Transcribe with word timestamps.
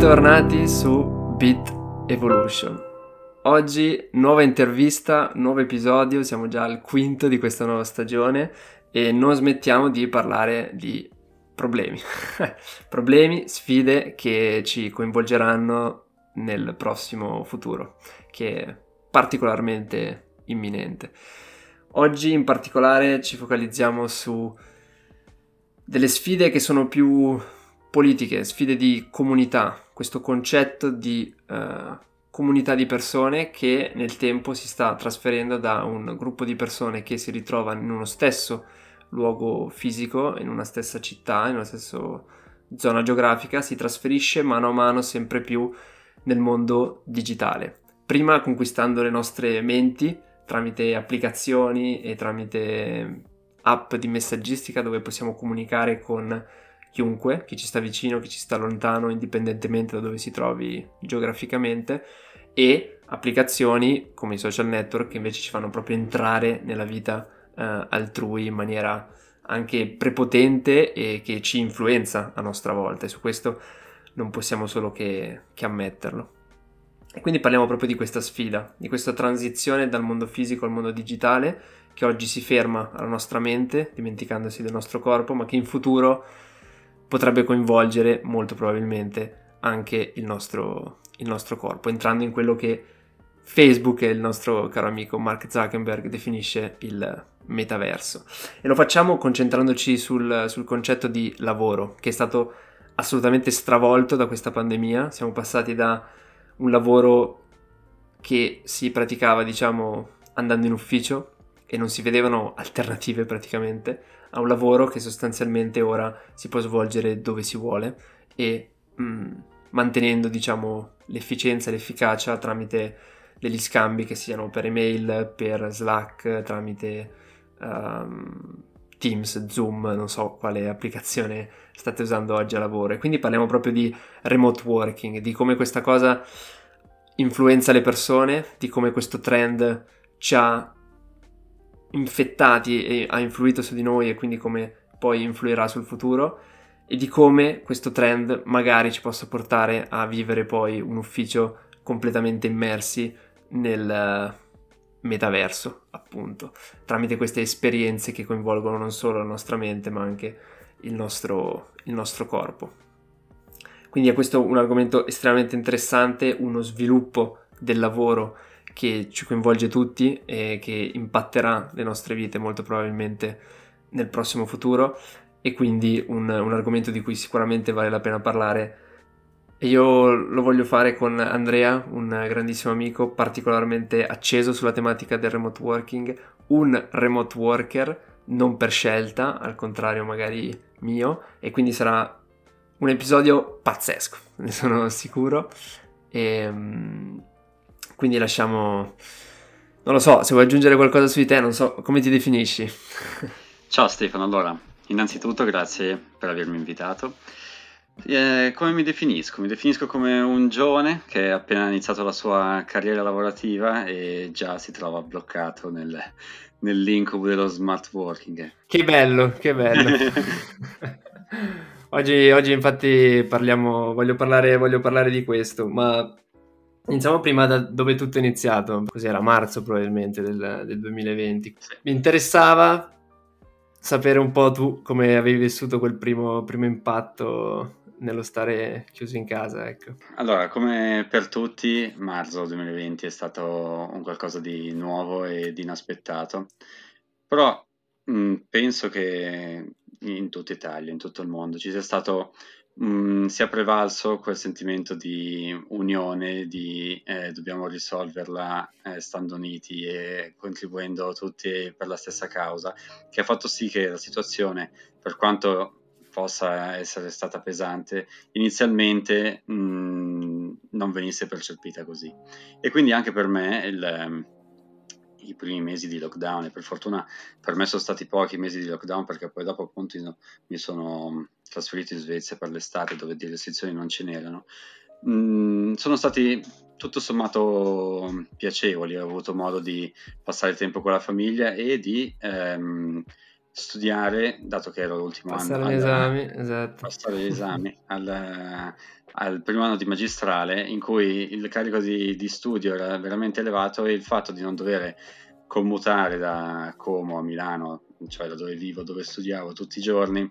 Bentornati 0.00 0.66
su 0.66 1.34
Beat 1.36 1.74
Evolution. 2.06 2.82
Oggi 3.42 4.08
nuova 4.12 4.40
intervista, 4.40 5.30
nuovo 5.34 5.60
episodio, 5.60 6.22
siamo 6.22 6.48
già 6.48 6.64
al 6.64 6.80
quinto 6.80 7.28
di 7.28 7.38
questa 7.38 7.66
nuova 7.66 7.84
stagione 7.84 8.50
e 8.90 9.12
non 9.12 9.34
smettiamo 9.34 9.90
di 9.90 10.08
parlare 10.08 10.70
di 10.72 11.06
problemi. 11.54 12.00
problemi, 12.88 13.46
sfide 13.46 14.14
che 14.14 14.62
ci 14.64 14.88
coinvolgeranno 14.88 16.06
nel 16.36 16.74
prossimo 16.78 17.44
futuro, 17.44 17.96
che 18.30 18.56
è 18.56 18.76
particolarmente 19.10 20.36
imminente. 20.46 21.12
Oggi 21.92 22.32
in 22.32 22.44
particolare 22.44 23.20
ci 23.20 23.36
focalizziamo 23.36 24.06
su 24.06 24.56
delle 25.84 26.08
sfide 26.08 26.48
che 26.48 26.58
sono 26.58 26.88
più 26.88 27.38
politiche, 27.90 28.44
sfide 28.44 28.76
di 28.76 29.08
comunità, 29.10 29.89
questo 30.00 30.22
concetto 30.22 30.88
di 30.88 31.30
uh, 31.50 31.94
comunità 32.30 32.74
di 32.74 32.86
persone 32.86 33.50
che 33.50 33.92
nel 33.96 34.16
tempo 34.16 34.54
si 34.54 34.66
sta 34.66 34.94
trasferendo 34.94 35.58
da 35.58 35.84
un 35.84 36.16
gruppo 36.16 36.46
di 36.46 36.56
persone 36.56 37.02
che 37.02 37.18
si 37.18 37.30
ritrova 37.30 37.74
in 37.74 37.90
uno 37.90 38.06
stesso 38.06 38.64
luogo 39.10 39.68
fisico, 39.68 40.38
in 40.38 40.48
una 40.48 40.64
stessa 40.64 41.00
città, 41.00 41.48
in 41.48 41.56
una 41.56 41.64
stessa 41.64 41.98
zona 42.76 43.02
geografica, 43.02 43.60
si 43.60 43.76
trasferisce 43.76 44.40
mano 44.42 44.70
a 44.70 44.72
mano 44.72 45.02
sempre 45.02 45.42
più 45.42 45.70
nel 46.22 46.38
mondo 46.38 47.02
digitale. 47.04 47.80
Prima 48.06 48.40
conquistando 48.40 49.02
le 49.02 49.10
nostre 49.10 49.60
menti 49.60 50.18
tramite 50.46 50.94
applicazioni 50.94 52.00
e 52.00 52.14
tramite 52.14 53.22
app 53.60 53.94
di 53.96 54.08
messaggistica 54.08 54.80
dove 54.80 55.02
possiamo 55.02 55.34
comunicare 55.34 56.00
con 56.00 56.42
chiunque, 56.90 57.44
chi 57.46 57.56
ci 57.56 57.66
sta 57.66 57.80
vicino, 57.80 58.18
chi 58.18 58.28
ci 58.28 58.38
sta 58.38 58.56
lontano, 58.56 59.10
indipendentemente 59.10 59.96
da 59.96 60.02
dove 60.02 60.18
si 60.18 60.30
trovi 60.30 60.86
geograficamente, 61.00 62.04
e 62.54 62.98
applicazioni 63.06 64.10
come 64.14 64.34
i 64.34 64.38
social 64.38 64.66
network 64.66 65.08
che 65.08 65.16
invece 65.16 65.40
ci 65.40 65.50
fanno 65.50 65.70
proprio 65.70 65.96
entrare 65.96 66.60
nella 66.62 66.84
vita 66.84 67.28
eh, 67.56 67.86
altrui 67.88 68.46
in 68.46 68.54
maniera 68.54 69.08
anche 69.42 69.88
prepotente 69.88 70.92
e 70.92 71.20
che 71.24 71.40
ci 71.40 71.58
influenza 71.58 72.32
a 72.34 72.40
nostra 72.40 72.72
volta 72.72 73.06
e 73.06 73.08
su 73.08 73.20
questo 73.20 73.60
non 74.14 74.30
possiamo 74.30 74.66
solo 74.66 74.92
che, 74.92 75.40
che 75.54 75.64
ammetterlo. 75.64 76.32
E 77.12 77.20
quindi 77.20 77.40
parliamo 77.40 77.66
proprio 77.66 77.88
di 77.88 77.96
questa 77.96 78.20
sfida, 78.20 78.72
di 78.76 78.88
questa 78.88 79.12
transizione 79.12 79.88
dal 79.88 80.02
mondo 80.02 80.26
fisico 80.26 80.64
al 80.64 80.70
mondo 80.70 80.92
digitale 80.92 81.78
che 81.92 82.04
oggi 82.04 82.26
si 82.26 82.40
ferma 82.40 82.92
alla 82.92 83.08
nostra 83.08 83.40
mente, 83.40 83.90
dimenticandosi 83.94 84.62
del 84.62 84.72
nostro 84.72 85.00
corpo, 85.00 85.34
ma 85.34 85.44
che 85.44 85.56
in 85.56 85.64
futuro 85.64 86.24
potrebbe 87.10 87.42
coinvolgere 87.42 88.20
molto 88.22 88.54
probabilmente 88.54 89.56
anche 89.60 90.12
il 90.14 90.24
nostro, 90.24 91.00
il 91.16 91.26
nostro 91.26 91.56
corpo, 91.56 91.88
entrando 91.88 92.22
in 92.22 92.30
quello 92.30 92.54
che 92.54 92.84
Facebook 93.42 94.02
e 94.02 94.10
il 94.10 94.20
nostro 94.20 94.68
caro 94.68 94.86
amico 94.86 95.18
Mark 95.18 95.50
Zuckerberg 95.50 96.06
definisce 96.06 96.76
il 96.82 97.24
metaverso. 97.46 98.24
E 98.60 98.68
lo 98.68 98.76
facciamo 98.76 99.18
concentrandoci 99.18 99.98
sul, 99.98 100.44
sul 100.46 100.62
concetto 100.62 101.08
di 101.08 101.34
lavoro, 101.38 101.96
che 101.98 102.10
è 102.10 102.12
stato 102.12 102.54
assolutamente 102.94 103.50
stravolto 103.50 104.14
da 104.14 104.26
questa 104.26 104.52
pandemia. 104.52 105.10
Siamo 105.10 105.32
passati 105.32 105.74
da 105.74 106.06
un 106.58 106.70
lavoro 106.70 107.42
che 108.20 108.60
si 108.62 108.92
praticava, 108.92 109.42
diciamo, 109.42 110.10
andando 110.34 110.66
in 110.66 110.72
ufficio 110.72 111.29
e 111.72 111.76
non 111.76 111.88
si 111.88 112.02
vedevano 112.02 112.54
alternative 112.56 113.24
praticamente, 113.24 114.02
a 114.30 114.40
un 114.40 114.48
lavoro 114.48 114.88
che 114.88 114.98
sostanzialmente 114.98 115.80
ora 115.80 116.20
si 116.34 116.48
può 116.48 116.58
svolgere 116.58 117.20
dove 117.20 117.44
si 117.44 117.56
vuole 117.56 117.96
e 118.34 118.70
mh, 118.96 119.02
mm, 119.04 119.32
mantenendo, 119.70 120.26
diciamo, 120.26 120.94
l'efficienza 121.06 121.70
e 121.70 121.74
l'efficacia 121.74 122.36
tramite 122.38 122.96
degli 123.38 123.58
scambi 123.60 124.04
che 124.04 124.16
siano 124.16 124.50
per 124.50 124.66
email, 124.66 125.32
per 125.36 125.68
Slack, 125.70 126.42
tramite 126.42 127.10
um, 127.60 128.62
Teams, 128.98 129.46
Zoom, 129.46 129.92
non 129.94 130.08
so 130.08 130.30
quale 130.40 130.68
applicazione 130.68 131.48
state 131.72 132.02
usando 132.02 132.34
oggi 132.34 132.56
a 132.56 132.58
lavoro. 132.58 132.94
E 132.94 132.98
quindi 132.98 133.20
parliamo 133.20 133.46
proprio 133.46 133.72
di 133.72 133.94
remote 134.22 134.62
working, 134.64 135.18
di 135.18 135.30
come 135.30 135.54
questa 135.54 135.82
cosa 135.82 136.20
influenza 137.14 137.70
le 137.70 137.80
persone, 137.80 138.44
di 138.58 138.68
come 138.68 138.90
questo 138.90 139.20
trend 139.20 139.86
ci 140.18 140.34
ha 140.34 140.74
infettati 141.92 142.84
e 142.84 143.06
ha 143.08 143.20
influito 143.20 143.62
su 143.62 143.74
di 143.74 143.82
noi 143.82 144.08
e 144.08 144.14
quindi 144.14 144.36
come 144.36 144.72
poi 144.98 145.22
influirà 145.22 145.66
sul 145.66 145.84
futuro 145.84 146.40
e 146.86 146.96
di 146.96 147.08
come 147.08 147.62
questo 147.62 147.92
trend 147.92 148.42
magari 148.44 148.92
ci 148.92 149.00
possa 149.00 149.28
portare 149.28 149.86
a 149.88 150.06
vivere 150.06 150.44
poi 150.44 150.80
un 150.80 150.96
ufficio 150.96 151.58
completamente 151.82 152.46
immersi 152.46 153.14
nel 153.48 154.36
metaverso, 155.02 155.82
appunto, 155.90 156.52
tramite 156.84 157.16
queste 157.16 157.40
esperienze 157.40 158.12
che 158.12 158.24
coinvolgono 158.24 158.76
non 158.76 158.92
solo 158.92 159.18
la 159.18 159.24
nostra 159.24 159.56
mente, 159.56 159.90
ma 159.90 160.02
anche 160.02 160.38
il 160.80 160.94
nostro, 160.94 161.70
il 161.84 161.94
nostro 161.94 162.26
corpo. 162.26 162.72
Quindi 163.88 164.10
è 164.10 164.14
questo 164.14 164.40
un 164.40 164.56
argomento 164.56 165.06
estremamente 165.06 165.56
interessante, 165.56 166.36
uno 166.38 166.60
sviluppo 166.60 167.38
del 167.58 167.78
lavoro 167.78 168.36
che 168.80 169.08
ci 169.10 169.26
coinvolge 169.26 169.68
tutti 169.68 170.22
e 170.24 170.58
che 170.58 170.90
impatterà 170.94 171.68
le 171.74 171.82
nostre 171.82 172.14
vite 172.14 172.38
molto 172.38 172.62
probabilmente 172.62 173.38
nel 173.90 174.08
prossimo 174.08 174.46
futuro. 174.46 174.98
E 175.42 175.52
quindi 175.52 176.02
un, 176.08 176.30
un 176.30 176.52
argomento 176.54 176.90
di 176.90 177.02
cui 177.02 177.14
sicuramente 177.14 177.72
vale 177.72 177.90
la 177.90 178.00
pena 178.00 178.20
parlare. 178.20 178.78
E 179.58 179.66
io 179.66 180.10
lo 180.10 180.40
voglio 180.40 180.64
fare 180.64 180.94
con 180.94 181.20
Andrea, 181.20 181.84
un 181.90 182.08
grandissimo 182.26 182.72
amico 182.72 183.10
particolarmente 183.10 184.06
acceso 184.06 184.54
sulla 184.54 184.72
tematica 184.72 185.18
del 185.18 185.30
remote 185.30 185.60
working, 185.60 186.18
un 186.46 186.86
remote 186.92 187.36
worker 187.36 188.00
non 188.30 188.56
per 188.56 188.70
scelta, 188.70 189.38
al 189.38 189.56
contrario 189.56 190.06
magari 190.06 190.58
mio, 190.78 191.24
e 191.38 191.50
quindi 191.50 191.72
sarà 191.72 192.18
un 192.78 192.88
episodio 192.88 193.60
pazzesco, 193.62 194.16
ne 194.36 194.50
sono 194.50 194.88
sicuro. 194.88 195.50
E, 196.08 196.20
ehm, 196.20 197.22
quindi 198.00 198.16
lasciamo... 198.16 198.94
Non 199.82 199.94
lo 199.94 199.98
so, 199.98 200.22
se 200.22 200.32
vuoi 200.32 200.46
aggiungere 200.46 200.74
qualcosa 200.74 201.06
su 201.06 201.18
di 201.18 201.26
te, 201.26 201.38
non 201.38 201.52
so, 201.52 201.74
come 201.74 202.00
ti 202.00 202.08
definisci? 202.08 202.70
Ciao 203.68 203.88
Stefano, 203.88 204.24
allora, 204.24 204.58
innanzitutto 204.86 205.44
grazie 205.44 206.02
per 206.18 206.30
avermi 206.30 206.56
invitato. 206.56 207.16
Eh, 208.06 208.52
come 208.54 208.72
mi 208.72 208.82
definisco? 208.82 209.42
Mi 209.42 209.48
definisco 209.48 209.84
come 209.84 210.18
un 210.18 210.48
giovane 210.48 211.02
che 211.06 211.30
ha 211.30 211.36
appena 211.36 211.68
iniziato 211.68 212.02
la 212.02 212.12
sua 212.12 212.64
carriera 212.66 213.02
lavorativa 213.02 213.84
e 213.84 214.30
già 214.32 214.56
si 214.56 214.72
trova 214.72 215.02
bloccato 215.02 215.68
nel, 215.68 216.02
nell'incubo 216.60 217.26
dello 217.26 217.48
smart 217.48 217.90
working. 217.92 218.50
Che 218.66 218.84
bello, 218.84 219.34
che 219.38 219.54
bello. 219.54 219.90
oggi, 221.90 222.30
oggi, 222.30 222.52
infatti 222.52 223.26
parliamo, 223.28 223.92
voglio 223.92 224.14
parlare, 224.14 224.56
voglio 224.56 224.80
parlare 224.80 225.10
di 225.10 225.22
questo, 225.22 225.68
ma 225.68 226.14
iniziamo 226.86 227.20
prima 227.20 227.46
da 227.46 227.58
dove 227.58 227.94
tutto 227.94 228.18
è 228.18 228.20
iniziato, 228.20 228.84
cos'era 228.86 229.20
marzo 229.20 229.62
probabilmente 229.62 230.22
del, 230.22 230.64
del 230.66 230.80
2020. 230.80 231.56
Sì. 231.58 231.76
Mi 231.82 231.92
interessava 231.92 232.92
sapere 233.78 234.18
un 234.18 234.30
po' 234.30 234.50
tu 234.52 234.82
come 234.82 235.16
avevi 235.16 235.38
vissuto 235.38 235.78
quel 235.78 235.96
primo, 235.96 236.44
primo 236.44 236.66
impatto 236.66 237.78
nello 238.00 238.22
stare 238.22 238.86
chiuso 238.92 239.16
in 239.16 239.26
casa, 239.26 239.68
ecco. 239.68 239.94
Allora, 240.16 240.48
come 240.48 241.06
per 241.08 241.28
tutti, 241.28 241.92
marzo 241.96 242.46
2020 242.46 243.06
è 243.06 243.10
stato 243.10 243.44
un 243.92 244.02
qualcosa 244.02 244.40
di 244.40 244.72
nuovo 244.72 245.24
ed 245.24 245.58
inaspettato, 245.58 246.46
però 247.26 247.62
mh, 248.04 248.34
penso 248.48 248.88
che 248.88 249.72
in 250.02 250.30
tutta 250.30 250.52
Italia, 250.52 250.92
in 250.92 250.98
tutto 250.98 251.22
il 251.22 251.28
mondo, 251.28 251.58
ci 251.58 251.70
sia 251.70 251.82
stato 251.82 252.32
mh, 252.80 253.26
sia 253.26 253.48
prevalso 253.48 254.18
quel 254.18 254.36
sentimento 254.36 254.94
di 254.94 255.54
unione, 255.68 256.46
di 256.46 257.00
eh, 257.04 257.30
dobbiamo 257.32 257.66
risolverla 257.66 258.70
eh, 258.84 259.00
stando 259.00 259.34
uniti 259.34 259.84
e 259.84 260.34
contribuendo 260.36 261.12
tutti 261.12 261.72
per 261.76 261.86
la 261.86 261.96
stessa 261.96 262.26
causa, 262.26 262.74
che 263.10 263.20
ha 263.20 263.24
fatto 263.24 263.48
sì 263.48 263.68
che 263.68 263.88
la 263.88 263.98
situazione, 263.98 264.70
per 265.00 265.16
quanto 265.16 265.74
possa 266.10 266.76
essere 266.76 267.10
stata 267.10 267.40
pesante, 267.40 268.08
inizialmente 268.32 269.42
mh, 269.44 269.54
mm, 269.54 270.52
non 270.70 270.90
venisse 270.90 271.26
percepita 271.26 271.84
così. 271.84 272.12
E 272.60 272.70
quindi 272.70 272.92
anche 272.92 273.12
per 273.12 273.26
me 273.28 273.64
il, 273.66 274.26
i 275.28 275.34
primi 275.34 275.60
mesi 275.60 275.88
di 275.88 275.98
lockdown, 275.98 276.44
e 276.44 276.50
per 276.50 276.62
fortuna 276.62 277.06
per 277.40 277.54
me 277.56 277.66
sono 277.66 277.80
stati 277.80 278.06
pochi 278.06 278.36
mesi 278.36 278.60
di 278.60 278.66
lockdown 278.66 279.04
perché 279.04 279.30
poi 279.30 279.44
dopo 279.44 279.62
appunto 279.62 280.16
mi 280.46 280.56
sono 280.56 281.28
trasferito 281.48 281.94
in 281.94 282.00
Svezia 282.00 282.36
per 282.36 282.50
l'estate 282.50 282.96
dove 282.96 283.16
di 283.16 283.26
restrizioni 283.26 283.72
non 283.72 283.88
ce 283.88 284.04
n'erano, 284.04 284.44
mm, 285.08 285.74
sono 285.74 285.96
stati 285.96 286.42
tutto 286.76 287.00
sommato 287.00 288.26
piacevoli, 288.36 288.96
ho 288.96 289.04
avuto 289.04 289.34
modo 289.34 289.60
di 289.60 289.92
passare 290.22 290.54
tempo 290.54 290.80
con 290.80 290.92
la 290.92 291.00
famiglia 291.00 291.52
e 291.52 291.78
di... 291.78 292.14
Ehm, 292.20 293.04
studiare, 293.52 294.38
dato 294.42 294.70
che 294.70 294.82
ero 294.82 294.96
l'ultimo 294.96 295.34
Passare 295.34 295.62
anno, 295.62 295.70
gli 295.70 295.74
al- 295.74 295.78
esami, 295.78 296.30
esatto. 296.32 296.76
passare 296.82 297.16
gli 297.18 297.26
esami 297.26 297.78
al, 297.86 298.74
al 299.12 299.42
primo 299.42 299.64
anno 299.64 299.76
di 299.76 299.84
magistrale, 299.84 300.62
in 300.62 300.80
cui 300.80 301.32
il 301.32 301.48
carico 301.48 301.78
di, 301.78 302.14
di 302.16 302.28
studio 302.28 302.74
era 302.74 302.96
veramente 302.98 303.40
elevato 303.40 303.84
e 303.84 303.92
il 303.92 304.02
fatto 304.02 304.32
di 304.32 304.40
non 304.40 304.54
dover 304.54 304.94
commutare 305.46 306.16
da 306.16 306.74
Como 306.76 307.18
a 307.18 307.22
Milano, 307.22 307.82
cioè 308.08 308.28
da 308.28 308.36
dove 308.36 308.54
vivo, 308.54 308.82
dove 308.84 309.02
studiavo 309.02 309.52
tutti 309.52 309.78
i 309.78 309.82
giorni, 309.82 310.28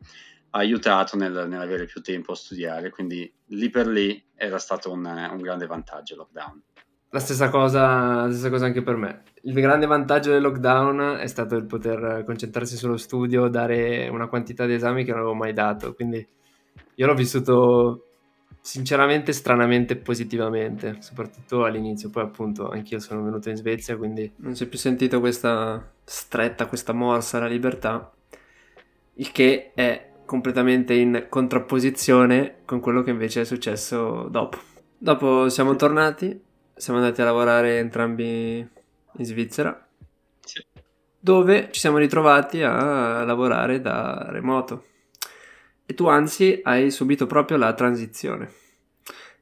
ha 0.51 0.57
aiutato 0.57 1.17
nel- 1.17 1.45
nell'avere 1.47 1.85
più 1.85 2.01
tempo 2.01 2.31
a 2.31 2.35
studiare, 2.35 2.89
quindi 2.89 3.31
lì 3.47 3.69
per 3.69 3.87
lì 3.87 4.25
era 4.35 4.57
stato 4.57 4.91
un, 4.91 5.05
un 5.05 5.37
grande 5.41 5.65
vantaggio 5.65 6.13
il 6.13 6.19
lockdown. 6.19 6.61
La 7.11 7.19
stessa 7.19 7.49
cosa, 7.49 8.25
la 8.25 8.31
stessa 8.31 8.49
cosa 8.49 8.65
anche 8.65 8.83
per 8.83 8.95
me. 8.95 9.23
Il 9.43 9.53
grande 9.53 9.87
vantaggio 9.87 10.31
del 10.31 10.43
lockdown 10.43 11.17
è 11.19 11.25
stato 11.25 11.55
il 11.55 11.65
poter 11.65 12.23
concentrarsi 12.23 12.77
sullo 12.77 12.97
studio, 12.97 13.47
dare 13.47 14.07
una 14.09 14.27
quantità 14.27 14.67
di 14.67 14.73
esami 14.73 15.03
che 15.03 15.11
non 15.11 15.21
avevo 15.21 15.33
mai 15.33 15.53
dato. 15.53 15.93
Quindi 15.95 16.25
io 16.95 17.05
l'ho 17.07 17.15
vissuto 17.15 18.03
sinceramente 18.61 19.31
stranamente 19.31 19.95
positivamente, 19.95 20.97
soprattutto 20.99 21.65
all'inizio. 21.65 22.11
Poi 22.11 22.23
appunto 22.23 22.69
anch'io 22.69 22.99
sono 22.99 23.23
venuto 23.23 23.49
in 23.49 23.55
Svezia, 23.55 23.97
quindi 23.97 24.31
non 24.37 24.55
si 24.55 24.65
è 24.65 24.67
più 24.67 24.77
sentito 24.77 25.19
questa 25.19 25.91
stretta, 26.03 26.67
questa 26.67 26.93
morsa 26.93 27.37
alla 27.37 27.47
libertà, 27.47 28.11
il 29.15 29.31
che 29.31 29.71
è 29.73 30.11
completamente 30.25 30.93
in 30.93 31.25
contrapposizione 31.27 32.57
con 32.65 32.79
quello 32.79 33.01
che 33.01 33.09
invece 33.09 33.41
è 33.41 33.45
successo 33.45 34.27
dopo. 34.29 34.59
Dopo 34.95 35.49
siamo 35.49 35.75
tornati, 35.75 36.39
siamo 36.79 36.99
andati 36.99 37.21
a 37.21 37.25
lavorare 37.25 37.77
entrambi 37.77 38.57
in 38.57 39.25
Svizzera, 39.25 39.87
Sì. 40.39 40.63
dove 41.19 41.69
ci 41.71 41.79
siamo 41.79 41.97
ritrovati 41.97 42.63
a 42.63 43.23
lavorare 43.25 43.81
da 43.81 44.27
remoto. 44.29 44.85
E 45.85 45.93
tu 45.93 46.07
anzi 46.07 46.59
hai 46.63 46.89
subito 46.89 47.25
proprio 47.27 47.57
la 47.57 47.73
transizione. 47.73 48.51